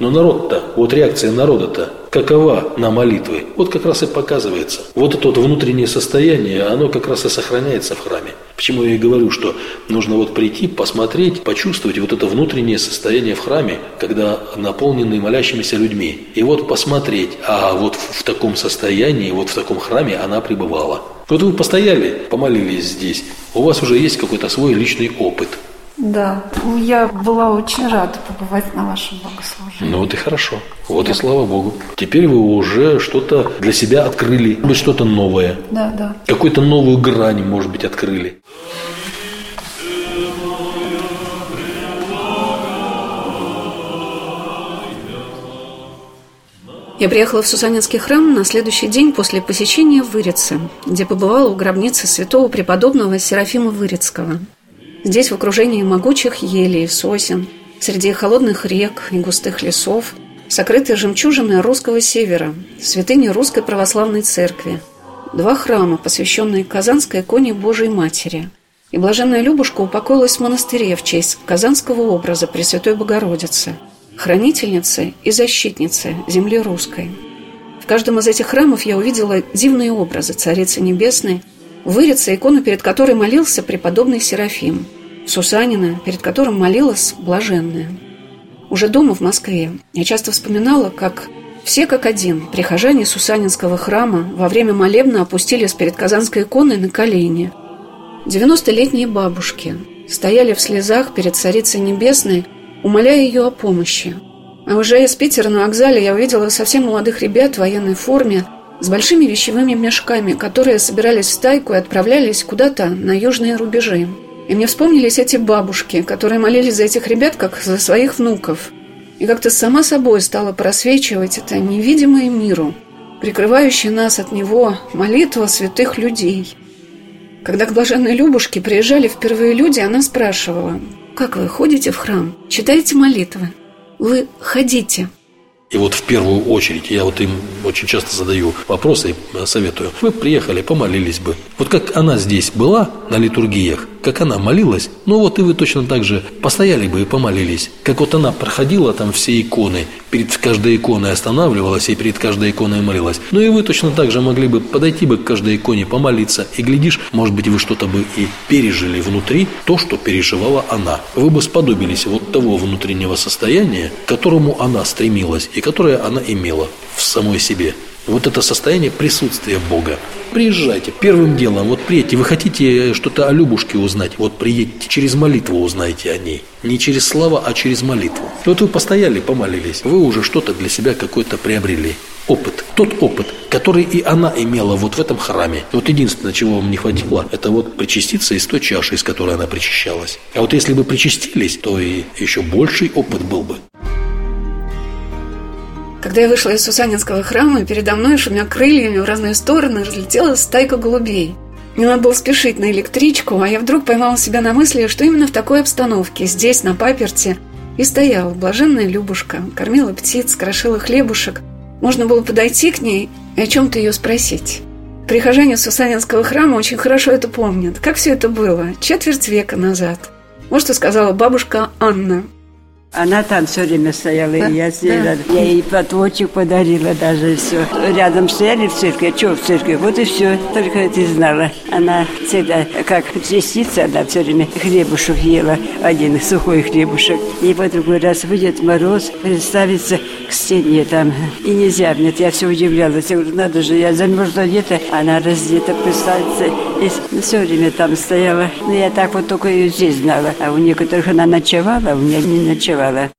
Но 0.00 0.10
народ-то, 0.10 0.62
вот 0.74 0.92
реакция 0.92 1.30
народа-то, 1.30 1.92
какова 2.10 2.72
на 2.76 2.90
молитвы, 2.90 3.44
вот 3.54 3.70
как 3.70 3.86
раз 3.86 4.02
и 4.02 4.06
показывается. 4.06 4.80
Вот 4.96 5.14
это 5.14 5.28
вот 5.28 5.38
внутреннее 5.38 5.86
состояние, 5.86 6.64
оно 6.64 6.88
как 6.88 7.06
раз 7.06 7.24
и 7.24 7.28
сохраняется 7.28 7.94
в 7.94 8.00
храме. 8.00 8.32
Почему 8.56 8.84
я 8.84 8.94
и 8.94 8.98
говорю, 8.98 9.30
что 9.30 9.54
нужно 9.88 10.16
вот 10.16 10.34
прийти, 10.34 10.68
посмотреть, 10.68 11.42
почувствовать 11.42 11.98
вот 11.98 12.12
это 12.12 12.26
внутреннее 12.26 12.78
состояние 12.78 13.34
в 13.34 13.40
храме, 13.40 13.78
когда 13.98 14.40
наполнены 14.56 15.20
молящимися 15.20 15.76
людьми. 15.76 16.28
И 16.34 16.42
вот 16.42 16.68
посмотреть, 16.68 17.30
а 17.46 17.74
вот 17.74 17.96
в 17.96 18.22
таком 18.22 18.54
состоянии, 18.56 19.30
вот 19.30 19.50
в 19.50 19.54
таком 19.54 19.80
храме 19.80 20.16
она 20.16 20.40
пребывала. 20.40 21.02
Вот 21.28 21.42
вы 21.42 21.52
постояли, 21.52 22.26
помолились 22.30 22.84
здесь, 22.84 23.24
у 23.54 23.62
вас 23.62 23.82
уже 23.82 23.98
есть 23.98 24.18
какой-то 24.18 24.48
свой 24.48 24.74
личный 24.74 25.10
опыт– 25.18 25.48
да, 25.96 26.42
я 26.76 27.06
была 27.06 27.50
очень 27.50 27.86
рада 27.88 28.18
побывать 28.26 28.74
на 28.74 28.84
вашем 28.84 29.18
богослужении. 29.18 29.92
Ну 29.92 29.98
вот 29.98 30.12
и 30.12 30.16
хорошо. 30.16 30.58
Вот 30.88 31.06
да. 31.06 31.12
и 31.12 31.14
слава 31.14 31.46
Богу. 31.46 31.74
Теперь 31.94 32.26
вы 32.26 32.38
уже 32.38 32.98
что-то 32.98 33.52
для 33.60 33.72
себя 33.72 34.04
открыли, 34.04 34.54
может 34.54 34.66
быть, 34.66 34.76
что-то 34.76 35.04
новое. 35.04 35.56
Да, 35.70 35.94
да. 35.96 36.16
Какую-то 36.26 36.62
новую 36.62 36.98
грань, 36.98 37.44
может 37.44 37.70
быть, 37.70 37.84
открыли. 37.84 38.40
Я 46.98 47.08
приехала 47.08 47.42
в 47.42 47.46
Сусанинский 47.46 47.98
храм 47.98 48.34
на 48.34 48.44
следующий 48.44 48.88
день 48.88 49.12
после 49.12 49.42
посещения 49.42 50.02
Вырицы, 50.02 50.58
где 50.86 51.04
побывала 51.04 51.48
у 51.48 51.54
гробницы 51.54 52.06
святого 52.06 52.48
преподобного 52.48 53.18
Серафима 53.18 53.70
Вырицкого– 53.70 54.38
Здесь, 55.04 55.30
в 55.30 55.34
окружении 55.34 55.82
могучих 55.82 56.36
елей 56.36 56.84
и 56.84 56.88
сосен, 56.88 57.46
среди 57.78 58.10
холодных 58.12 58.64
рек 58.64 59.08
и 59.10 59.18
густых 59.18 59.62
лесов, 59.62 60.14
сокрыты 60.48 60.96
жемчужины 60.96 61.60
русского 61.60 62.00
севера, 62.00 62.54
святыни 62.80 63.28
Русской 63.28 63.62
Православной 63.62 64.22
Церкви, 64.22 64.80
два 65.34 65.54
храма, 65.56 65.98
посвященные 65.98 66.64
Казанской 66.64 67.20
иконе 67.20 67.52
Божией 67.52 67.90
Матери. 67.90 68.48
И 68.92 68.96
блаженная 68.96 69.42
Любушка 69.42 69.82
упокоилась 69.82 70.38
в 70.38 70.40
монастыре 70.40 70.96
в 70.96 71.02
честь 71.02 71.38
казанского 71.44 72.02
образа 72.02 72.46
Пресвятой 72.46 72.96
Богородицы, 72.96 73.74
хранительницы 74.16 75.12
и 75.22 75.30
защитницы 75.30 76.16
земли 76.28 76.58
русской. 76.58 77.10
В 77.82 77.86
каждом 77.86 78.20
из 78.20 78.26
этих 78.26 78.46
храмов 78.46 78.82
я 78.86 78.96
увидела 78.96 79.42
дивные 79.52 79.92
образы 79.92 80.32
Царицы 80.32 80.80
Небесной– 80.80 81.42
Вырица– 81.84 82.34
икону, 82.36 82.62
перед 82.62 82.82
которой 82.82 83.14
молился 83.14 83.62
преподобный 83.62 84.20
Серафим. 84.20 84.86
Сусанина, 85.26 86.00
перед 86.04 86.20
которым 86.20 86.58
молилась 86.58 87.14
блаженная. 87.18 87.88
Уже 88.70 88.88
дома 88.88 89.14
в 89.14 89.20
Москве 89.20 89.72
я 89.92 90.04
часто 90.04 90.32
вспоминала, 90.32 90.90
как 90.90 91.28
все 91.62 91.86
как 91.86 92.06
один 92.06 92.46
прихожане 92.46 93.06
Сусанинского 93.06 93.76
храма 93.76 94.28
во 94.34 94.48
время 94.48 94.72
молебна 94.72 95.22
опустились 95.22 95.74
перед 95.74 95.94
Казанской 95.94 96.42
иконой 96.42 96.78
на 96.78 96.88
колени. 96.88 97.52
Девяностолетние 98.26 99.06
бабушки 99.06 99.76
стояли 100.08 100.54
в 100.54 100.60
слезах 100.60 101.14
перед 101.14 101.36
Царицей 101.36 101.80
Небесной, 101.80 102.46
умоляя 102.82 103.20
ее 103.20 103.46
о 103.46 103.50
помощи. 103.50 104.16
А 104.66 104.76
уже 104.76 105.02
из 105.02 105.14
Питера 105.14 105.50
на 105.50 105.60
вокзале 105.60 106.02
я 106.02 106.14
увидела 106.14 106.48
совсем 106.48 106.84
молодых 106.84 107.20
ребят 107.20 107.56
в 107.56 107.58
военной 107.58 107.94
форме– 107.94 108.46
с 108.80 108.88
большими 108.88 109.24
вещевыми 109.26 109.74
мешками, 109.74 110.32
которые 110.32 110.78
собирались 110.78 111.26
в 111.26 111.32
стайку 111.32 111.72
и 111.72 111.76
отправлялись 111.76 112.44
куда-то 112.44 112.86
на 112.86 113.16
южные 113.16 113.56
рубежи. 113.56 114.08
И 114.48 114.54
мне 114.54 114.66
вспомнились 114.66 115.18
эти 115.18 115.36
бабушки, 115.36 116.02
которые 116.02 116.38
молились 116.38 116.74
за 116.76 116.84
этих 116.84 117.06
ребят, 117.06 117.36
как 117.36 117.60
за 117.62 117.78
своих 117.78 118.18
внуков. 118.18 118.72
И 119.18 119.26
как-то 119.26 119.48
сама 119.48 119.82
собой 119.82 120.20
стала 120.20 120.52
просвечивать 120.52 121.38
это 121.38 121.58
невидимое 121.58 122.28
миру, 122.28 122.74
прикрывающее 123.20 123.92
нас 123.92 124.18
от 124.18 124.32
него 124.32 124.76
молитва 124.92 125.46
святых 125.46 125.96
людей. 125.96 126.56
Когда 127.44 127.66
к 127.66 127.72
блаженной 127.72 128.16
Любушке 128.16 128.60
приезжали 128.60 129.06
впервые 129.06 129.54
люди, 129.54 129.80
она 129.80 130.02
спрашивала, 130.02 130.80
«Как 131.14 131.36
вы 131.36 131.48
ходите 131.48 131.90
в 131.90 131.96
храм? 131.96 132.34
Читаете 132.48 132.96
молитвы? 132.96 133.50
Вы 133.98 134.26
ходите?» 134.40 135.08
И 135.70 135.76
вот 135.76 135.94
в 135.94 136.02
первую 136.02 136.44
очередь, 136.44 136.90
я 136.90 137.04
вот 137.04 137.20
им 137.20 137.30
очень 137.64 137.88
часто 137.88 138.14
задаю 138.14 138.54
вопросы 138.68 139.10
и 139.10 139.46
советую. 139.46 139.90
Вы 140.00 140.12
приехали, 140.12 140.62
помолились 140.62 141.18
бы. 141.18 141.34
Вот 141.58 141.68
как 141.68 141.96
она 141.96 142.18
здесь 142.18 142.52
была 142.54 142.90
на 143.10 143.16
литургиях, 143.16 143.88
как 144.02 144.20
она 144.20 144.38
молилась, 144.38 144.90
ну 145.06 145.18
вот 145.18 145.38
и 145.38 145.42
вы 145.42 145.54
точно 145.54 145.84
так 145.84 146.04
же 146.04 146.22
постояли 146.42 146.86
бы 146.86 147.02
и 147.02 147.04
помолились. 147.04 147.70
Как 147.82 148.00
вот 148.00 148.14
она 148.14 148.32
проходила 148.32 148.92
там 148.92 149.12
все 149.12 149.40
иконы, 149.40 149.86
перед 150.10 150.36
каждой 150.36 150.76
иконой 150.76 151.10
останавливалась 151.10 151.88
и 151.88 151.96
перед 151.96 152.18
каждой 152.18 152.50
иконой 152.50 152.82
молилась. 152.82 153.20
Ну 153.30 153.40
и 153.40 153.48
вы 153.48 153.62
точно 153.62 153.90
так 153.90 154.10
же 154.12 154.20
могли 154.20 154.46
бы 154.46 154.60
подойти 154.60 155.06
бы 155.06 155.16
к 155.16 155.24
каждой 155.24 155.56
иконе, 155.56 155.86
помолиться. 155.86 156.46
И 156.56 156.62
глядишь, 156.62 157.00
может 157.12 157.34
быть, 157.34 157.48
вы 157.48 157.58
что-то 157.58 157.86
бы 157.86 158.04
и 158.16 158.28
пережили 158.46 159.00
внутри, 159.00 159.48
то, 159.64 159.78
что 159.78 159.96
переживала 159.96 160.64
она. 160.68 161.00
Вы 161.14 161.30
бы 161.30 161.40
сподобились 161.42 162.06
вот 162.06 162.30
того 162.30 162.58
внутреннего 162.58 163.16
состояния, 163.16 163.90
к 164.04 164.08
которому 164.08 164.60
она 164.60 164.84
стремилась 164.84 165.48
и 165.54 165.60
которое 165.60 166.04
она 166.04 166.20
имела 166.26 166.68
в 166.96 167.02
самой 167.02 167.38
себе. 167.38 167.74
Вот 168.06 168.26
это 168.26 168.42
состояние 168.42 168.90
присутствия 168.90 169.58
Бога. 169.70 169.98
Приезжайте. 170.30 170.92
Первым 171.00 171.36
делом, 171.36 171.68
вот 171.68 171.80
приедьте, 171.80 172.16
вы 172.16 172.24
хотите 172.24 172.92
что-то 172.92 173.28
о 173.28 173.32
Любушке 173.32 173.78
узнать, 173.78 174.18
вот 174.18 174.36
приедьте, 174.36 174.88
через 174.88 175.14
молитву 175.14 175.62
узнаете 175.62 176.10
о 176.12 176.18
ней. 176.18 176.42
Не 176.62 176.78
через 176.78 177.06
слова, 177.06 177.42
а 177.46 177.54
через 177.54 177.82
молитву. 177.82 178.28
Вот 178.44 178.60
вы 178.60 178.68
постояли, 178.68 179.20
помолились, 179.20 179.84
вы 179.84 179.98
уже 179.98 180.22
что-то 180.22 180.52
для 180.52 180.68
себя 180.68 180.94
какое-то 180.94 181.38
приобрели. 181.38 181.94
Опыт. 182.26 182.64
Тот 182.74 183.02
опыт, 183.02 183.26
который 183.50 183.82
и 183.82 184.02
она 184.02 184.32
имела 184.36 184.76
вот 184.76 184.94
в 184.94 185.00
этом 185.00 185.18
храме. 185.18 185.64
Вот 185.72 185.88
единственное, 185.88 186.32
чего 186.32 186.56
вам 186.56 186.70
не 186.70 186.78
хватило, 186.78 187.26
это 187.30 187.50
вот 187.50 187.76
причаститься 187.76 188.34
из 188.34 188.46
той 188.46 188.60
чаши, 188.60 188.96
из 188.96 189.02
которой 189.02 189.34
она 189.34 189.46
причащалась. 189.46 190.18
А 190.34 190.40
вот 190.40 190.52
если 190.52 190.72
бы 190.72 190.84
причастились, 190.84 191.58
то 191.58 191.78
и 191.78 192.04
еще 192.18 192.42
больший 192.42 192.90
опыт 192.94 193.22
был 193.22 193.42
бы. 193.42 193.56
Когда 196.04 196.20
я 196.20 196.28
вышла 196.28 196.50
из 196.50 196.62
Сусанинского 196.62 197.22
храма, 197.22 197.64
передо 197.64 197.96
мной, 197.96 198.18
шумя 198.18 198.44
крыльями 198.44 198.98
в 198.98 199.06
разные 199.06 199.34
стороны, 199.34 199.84
разлетелась 199.84 200.42
стайка 200.42 200.76
голубей. 200.76 201.34
Мне 201.76 201.86
надо 201.86 202.02
было 202.02 202.12
спешить 202.12 202.58
на 202.58 202.70
электричку, 202.70 203.40
а 203.40 203.48
я 203.48 203.58
вдруг 203.58 203.86
поймала 203.86 204.18
себя 204.18 204.42
на 204.42 204.52
мысли, 204.52 204.86
что 204.86 205.02
именно 205.02 205.26
в 205.26 205.30
такой 205.30 205.62
обстановке, 205.62 206.26
здесь, 206.26 206.62
на 206.62 206.74
паперте, 206.74 207.38
и 207.78 207.84
стояла 207.84 208.34
блаженная 208.34 208.86
Любушка, 208.86 209.38
кормила 209.56 209.94
птиц, 209.94 210.36
крошила 210.36 210.78
хлебушек. 210.78 211.40
Можно 211.80 212.04
было 212.04 212.20
подойти 212.20 212.70
к 212.70 212.82
ней 212.82 213.08
и 213.36 213.40
о 213.40 213.46
чем-то 213.46 213.78
ее 213.78 213.94
спросить. 213.94 214.60
Прихожане 215.08 215.56
Сусанинского 215.56 216.22
храма 216.22 216.56
очень 216.56 216.76
хорошо 216.76 217.12
это 217.12 217.28
помнят. 217.28 217.78
Как 217.78 217.96
все 217.96 218.10
это 218.10 218.28
было? 218.28 218.74
Четверть 218.78 219.28
века 219.28 219.56
назад. 219.56 220.10
Вот 220.50 220.60
что 220.60 220.74
сказала 220.74 221.14
бабушка 221.14 221.70
Анна. 221.80 222.24
Она 222.96 223.24
там 223.24 223.46
все 223.46 223.62
время 223.62 223.92
стояла, 223.92 224.32
да? 224.32 224.48
и 224.48 224.54
я 224.54 224.70
с 224.70 224.82
ней 224.82 225.00
да. 225.02 225.16
Я 225.32 225.42
ей 225.42 225.62
платочек 225.64 226.30
подарила 226.30 226.94
даже, 226.94 227.34
все. 227.34 227.66
Рядом 227.92 228.28
стояли 228.28 228.68
в 228.68 228.74
церкви, 228.74 229.12
а 229.12 229.18
что 229.18 229.34
в 229.34 229.40
церкви? 229.40 229.74
Вот 229.74 229.98
и 229.98 230.04
все, 230.04 230.38
только 230.52 230.78
это 230.78 231.04
знала. 231.06 231.50
Она 231.72 232.06
всегда, 232.28 232.64
как 232.86 233.04
частица, 233.28 233.86
она 233.86 234.04
все 234.04 234.22
время 234.22 234.46
хлебушек 234.60 235.16
ела, 235.18 235.58
один 235.82 236.20
сухой 236.20 236.62
хлебушек. 236.62 237.18
И 237.42 237.52
вот 237.52 237.72
другой 237.72 237.98
раз 237.98 238.22
выйдет 238.22 238.62
мороз, 238.62 239.10
представится 239.22 239.98
к 240.28 240.32
стене 240.32 240.84
там, 240.84 241.12
и 241.44 241.50
нельзя. 241.50 241.94
Нет, 241.94 242.20
я 242.20 242.30
все 242.30 242.46
удивлялась. 242.46 243.10
Я 243.10 243.16
говорю, 243.16 243.34
надо 243.34 243.62
же, 243.62 243.74
я 243.74 243.92
замерзла 243.92 244.46
где-то, 244.46 244.80
она 244.92 245.18
раздета, 245.18 245.74
представится. 245.74 246.44
И 246.80 247.20
все 247.20 247.40
время 247.40 247.72
там 247.72 247.96
стояла. 247.96 248.50
Но 248.60 248.72
я 248.72 248.90
так 248.90 249.14
вот 249.14 249.26
только 249.26 249.48
ее 249.48 249.68
здесь 249.68 249.96
знала. 249.96 250.32
А 250.38 250.52
у 250.52 250.58
некоторых 250.58 251.08
она 251.08 251.26
ночевала, 251.26 251.90
а 251.90 251.94
у 251.94 251.98
меня 251.98 252.20
не 252.20 252.48
ночевала 252.48 252.83
бывало. 252.90 253.10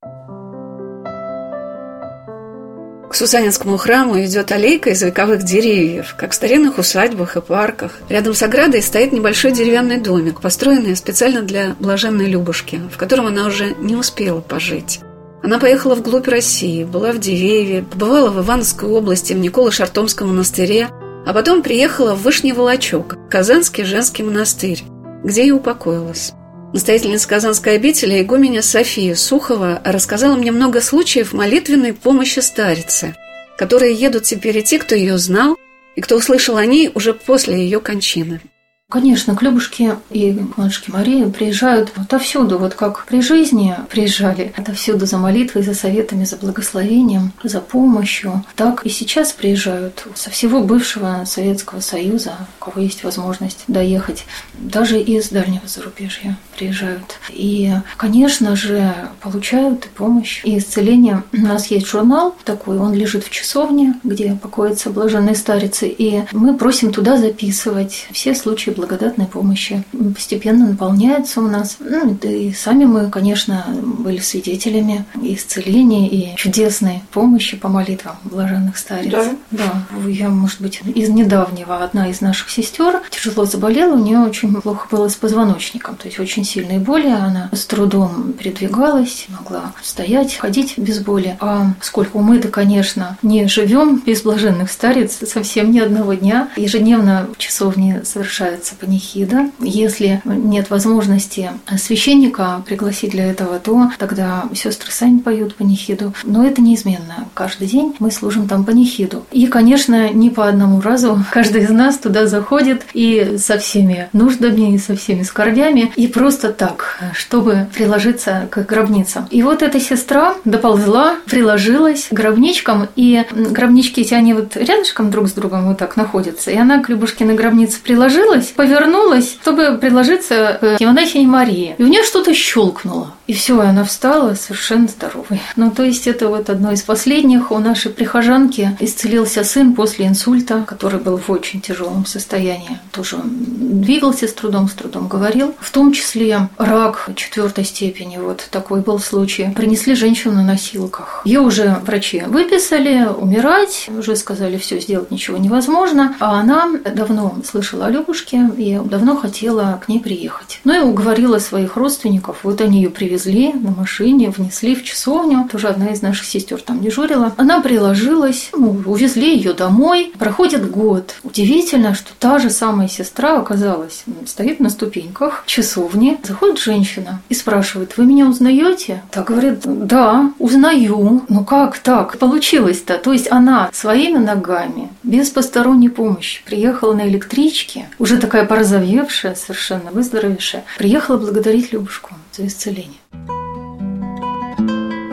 К 3.10 3.16
Сусанинскому 3.16 3.78
храму 3.78 4.20
идет 4.26 4.52
аллейка 4.52 4.90
из 4.90 5.02
вековых 5.02 5.44
деревьев, 5.44 6.16
как 6.18 6.32
в 6.32 6.36
старинных 6.36 6.78
усадьбах 6.78 7.38
и 7.38 7.42
парках. 7.42 8.00
Рядом 8.10 8.34
с 8.34 8.44
оградой 8.44 8.82
стоит 8.82 9.14
небольшой 9.14 9.52
деревянный 9.52 9.98
домик, 10.02 10.42
построенный 10.42 10.96
специально 10.98 11.42
для 11.42 11.76
блаженной 11.80 12.26
Любушки, 12.26 12.82
в 12.92 12.98
котором 12.98 13.28
она 13.28 13.46
уже 13.46 13.74
не 13.80 13.96
успела 13.96 14.42
пожить. 14.42 15.00
Она 15.44 15.60
поехала 15.60 15.96
вглубь 15.96 16.28
России, 16.28 16.84
была 16.84 17.12
в 17.12 17.20
Дивееве, 17.20 17.84
побывала 17.84 18.32
в 18.32 18.44
Ивановской 18.44 18.90
области, 18.90 19.34
в 19.34 19.38
Николо-Шартомском 19.38 20.30
монастыре, 20.30 20.90
а 21.26 21.34
потом 21.34 21.62
приехала 21.62 22.16
в 22.16 22.24
Вышний 22.24 22.52
Волочок, 22.52 23.16
Казанский 23.30 23.86
женский 23.86 24.24
монастырь, 24.24 24.84
где 25.24 25.46
и 25.46 25.52
упокоилась. 25.52 26.34
Настоятельница 26.76 27.30
Казанской 27.30 27.76
обители 27.78 28.22
игуменя 28.22 28.62
София 28.62 29.16
Сухова 29.16 29.82
рассказала 29.86 30.36
мне 30.36 30.52
много 30.52 30.82
случаев 30.82 31.32
молитвенной 31.32 31.94
помощи 31.94 32.40
старице, 32.40 33.16
которые 33.58 33.94
едут 33.94 34.24
теперь 34.24 34.58
и 34.58 34.62
те, 34.62 34.78
кто 34.78 34.94
ее 34.94 35.18
знал, 35.18 35.56
и 35.96 36.02
кто 36.02 36.18
услышал 36.18 36.58
о 36.58 36.66
ней 36.66 36.92
уже 36.94 37.14
после 37.14 37.56
ее 37.64 37.80
кончины. 37.80 38.42
Конечно, 38.88 39.36
к 39.36 39.42
Любушке 39.42 39.98
и 40.12 40.32
к 40.32 40.58
матушке 40.58 40.92
Марии 40.92 41.26
приезжают 41.26 41.92
отовсюду, 41.96 42.60
вот 42.60 42.76
как 42.76 43.08
при 43.08 43.20
жизни 43.20 43.76
приезжали, 43.90 44.54
отовсюду 44.56 45.08
за 45.08 45.18
молитвой, 45.18 45.64
за 45.64 45.74
советами, 45.74 46.24
за 46.24 46.36
благословением, 46.36 47.34
за 47.44 47.62
помощью. 47.62 48.46
Так 48.56 48.86
и 48.86 48.90
сейчас 48.90 49.32
приезжают 49.32 50.06
со 50.14 50.30
всего 50.30 50.62
бывшего 50.62 51.24
Советского 51.26 51.80
Союза, 51.80 52.36
у 52.60 52.66
кого 52.66 52.80
есть 52.80 53.04
возможность 53.04 53.64
доехать, 53.68 54.26
даже 54.54 55.00
из 55.02 55.30
дальнего 55.30 55.68
зарубежья 55.68 56.38
приезжают. 56.56 57.16
И, 57.30 57.74
конечно 57.98 58.56
же, 58.56 58.94
получают 59.20 59.88
и 59.88 59.90
помощь, 59.90 60.42
и 60.44 60.60
исцеление. 60.60 61.24
У 61.34 61.38
нас 61.38 61.68
есть 61.68 61.88
журнал 61.88 62.36
такой, 62.44 62.78
он 62.78 62.94
лежит 62.94 63.24
в 63.24 63.32
часовне, 63.32 63.96
где 64.04 64.36
покоятся 64.36 64.92
блаженные 64.92 65.36
старицы, 65.36 65.88
и 65.88 66.22
мы 66.34 66.56
просим 66.56 66.94
туда 66.94 67.18
записывать 67.18 68.08
все 68.12 68.36
случаи 68.36 68.75
благодатной 68.76 69.26
помощи. 69.26 69.84
Постепенно 70.14 70.68
наполняется 70.68 71.42
у 71.42 71.48
нас. 71.48 71.78
Ну, 71.80 72.18
да 72.22 72.30
и 72.30 72.54
сами 72.54 72.86
мы, 72.86 73.10
конечно, 73.10 73.66
были 73.70 74.20
свидетелями 74.20 75.06
исцеления 75.22 76.08
и 76.08 76.36
чудесной 76.36 77.02
помощи 77.12 77.58
по 77.58 77.70
молитвам 77.70 78.16
блаженных 78.24 78.78
стариц. 78.78 79.12
Да? 79.12 79.26
Да. 79.52 80.08
Я, 80.08 80.30
может 80.30 80.62
быть, 80.62 80.82
из 80.82 81.10
недавнего 81.10 81.84
одна 81.84 82.10
из 82.10 82.22
наших 82.22 82.50
сестер 82.50 83.02
тяжело 83.10 83.46
заболела, 83.46 83.96
у 83.96 84.04
нее 84.04 84.20
очень 84.20 84.54
плохо 84.62 84.88
было 84.90 85.08
с 85.08 85.16
позвоночником, 85.16 85.96
то 85.96 86.08
есть 86.08 86.20
очень 86.20 86.44
сильные 86.44 86.80
боли, 86.80 87.08
она 87.08 87.50
с 87.52 87.66
трудом 87.66 88.34
передвигалась, 88.34 89.28
могла 89.30 89.74
стоять, 89.82 90.36
ходить 90.36 90.78
без 90.78 91.00
боли. 91.00 91.38
А 91.40 91.74
сколько 91.82 92.18
мы-то, 92.18 92.48
конечно, 92.48 93.18
не 93.22 93.48
живем 93.48 94.02
без 94.06 94.22
блаженных 94.24 94.72
старец 94.72 95.20
совсем 95.28 95.72
ни 95.72 95.80
одного 95.80 96.14
дня. 96.14 96.50
Ежедневно 96.56 97.28
в 97.34 97.38
часовне 97.38 98.02
совершается 98.04 98.65
совершается 98.66 98.76
панихида. 98.76 99.52
Если 99.60 100.22
нет 100.26 100.70
возможности 100.70 101.52
священника 101.78 102.64
пригласить 102.66 103.12
для 103.12 103.26
этого, 103.26 103.60
то 103.60 103.92
тогда 103.98 104.46
сестры 104.54 104.92
сами 104.92 105.20
поют 105.20 105.56
панихиду. 105.56 106.14
Но 106.24 106.46
это 106.46 106.62
неизменно. 106.62 107.28
Каждый 107.34 107.68
день 107.68 107.96
мы 108.00 108.12
служим 108.12 108.48
там 108.48 108.66
панихиду. 108.66 109.26
И, 109.32 109.48
конечно, 109.48 110.10
не 110.10 110.30
по 110.30 110.48
одному 110.48 110.82
разу 110.82 111.24
каждый 111.32 111.64
из 111.64 111.70
нас 111.70 111.98
туда 111.98 112.26
заходит 112.26 112.84
и 112.94 113.38
со 113.38 113.58
всеми 113.58 114.10
нуждами, 114.14 114.76
и 114.76 114.78
со 114.78 114.96
всеми 114.96 115.24
скорбями, 115.24 115.92
и 115.96 116.08
просто 116.08 116.52
так, 116.52 117.00
чтобы 117.14 117.68
приложиться 117.74 118.48
к 118.50 118.66
гробницам. 118.66 119.28
И 119.30 119.44
вот 119.44 119.62
эта 119.62 119.80
сестра 119.80 120.36
доползла, 120.46 121.16
приложилась 121.26 122.08
к 122.10 122.14
гробничкам, 122.14 122.88
и 122.96 123.24
гробнички 123.32 124.02
эти, 124.02 124.14
они 124.14 124.34
вот 124.34 124.56
рядышком 124.56 125.12
друг 125.12 125.28
с 125.28 125.34
другом 125.34 125.68
вот 125.68 125.78
так 125.78 125.98
находятся. 125.98 126.52
И 126.52 126.58
она 126.58 126.82
к 126.82 126.90
Любушкиной 126.90 127.36
гробнице 127.36 127.80
приложилась, 127.82 128.54
повернулась, 128.56 129.38
чтобы 129.42 129.78
предложиться 129.78 130.60
к 130.62 130.80
монахине 130.80 131.28
Марии. 131.28 131.76
И 131.78 131.84
у 131.84 131.88
нее 131.88 132.04
что-то 132.04 132.34
щелкнуло. 132.34 133.14
И 133.28 133.34
все, 133.34 133.60
она 133.60 133.84
встала 133.84 134.36
совершенно 134.36 134.88
здоровой. 134.88 135.42
Ну, 135.56 135.72
то 135.72 135.84
есть 135.84 136.08
это 136.08 136.28
вот 136.28 136.50
одно 136.50 136.72
из 136.72 136.84
последних. 136.84 137.52
У 137.52 137.58
нашей 137.58 137.92
прихожанки 137.92 138.78
исцелился 138.80 139.44
сын 139.44 139.74
после 139.74 140.08
инсульта, 140.08 140.64
который 140.68 141.00
был 141.00 141.18
в 141.18 141.30
очень 141.32 141.60
тяжелом 141.60 142.06
состоянии. 142.06 142.80
Тоже 142.92 143.18
двигался 143.24 144.28
с 144.28 144.34
трудом, 144.34 144.70
с 144.70 144.74
трудом 144.74 145.08
говорил. 145.08 145.56
В 145.60 145.72
том 145.72 145.92
числе 145.92 146.50
рак 146.58 147.10
четвертой 147.16 147.66
степени. 147.66 148.18
Вот 148.18 148.48
такой 148.52 148.82
был 148.82 149.00
случай. 149.00 149.50
Принесли 149.56 149.96
женщину 149.96 150.36
на 150.36 150.44
носилках. 150.44 151.22
Ее 151.26 151.40
уже 151.40 151.78
врачи 151.86 152.22
выписали, 152.28 153.08
умирать. 153.08 153.90
Уже 153.98 154.16
сказали, 154.16 154.58
все, 154.58 154.80
сделать 154.80 155.10
ничего 155.10 155.38
невозможно. 155.38 156.16
А 156.20 156.40
она 156.40 156.70
давно 156.94 157.36
слышала 157.44 157.88
о 157.88 157.90
Любушке 157.90 158.45
и 158.50 158.80
давно 158.80 159.16
хотела 159.16 159.80
к 159.84 159.88
ней 159.88 160.00
приехать. 160.00 160.60
Ну 160.64 160.74
и 160.74 160.84
уговорила 160.84 161.40
своих 161.40 161.78
родственников. 161.78 162.40
Вот 162.44 162.62
они 162.62 162.82
ее 162.82 162.90
привезли 162.90 163.54
на 163.54 163.72
машине, 163.72 164.30
внесли 164.30 164.76
в 164.76 164.84
часовню. 164.84 165.48
Тоже 165.52 165.68
одна 165.68 165.88
из 165.88 166.02
наших 166.02 166.26
сестер 166.26 166.62
там 166.62 166.82
дежурила. 166.82 167.34
Она 167.38 167.62
приложилась, 167.62 168.50
ну, 168.54 168.82
увезли 168.86 169.36
ее 169.36 169.54
домой. 169.54 170.14
Проходит 170.18 170.70
год. 170.70 171.16
Удивительно, 171.24 171.94
что 171.96 172.12
та 172.20 172.40
же 172.40 172.50
самая 172.50 172.88
сестра 172.88 173.38
оказалась, 173.38 174.04
стоит 174.26 174.60
на 174.60 174.70
ступеньках 174.70 175.44
часовни. 175.46 176.18
Заходит 176.24 176.60
женщина 176.60 177.22
и 177.30 177.34
спрашивает, 177.34 177.98
вы 177.98 178.06
меня 178.06 178.28
узнаете? 178.28 179.04
Так 179.12 179.28
говорит, 179.28 179.62
да, 179.64 180.32
узнаю. 180.40 181.24
Ну 181.30 181.46
как 181.46 181.78
так? 181.80 182.18
Получилось-то. 182.18 182.98
То 182.98 183.14
есть 183.14 183.32
она 183.32 183.70
своими 183.74 184.18
ногами, 184.18 184.90
без 185.04 185.30
посторонней 185.30 185.90
помощи, 185.90 186.42
приехала 186.46 186.94
на 186.94 187.08
электричке, 187.08 187.88
уже 188.00 188.18
такая 188.18 188.35
такая 188.36 188.50
порозовевшая, 188.50 189.34
совершенно 189.34 189.92
выздоровевшая, 189.92 190.66
приехала 190.78 191.16
благодарить 191.16 191.72
Любушку 191.72 192.16
за 192.34 192.46
исцеление. 192.48 193.00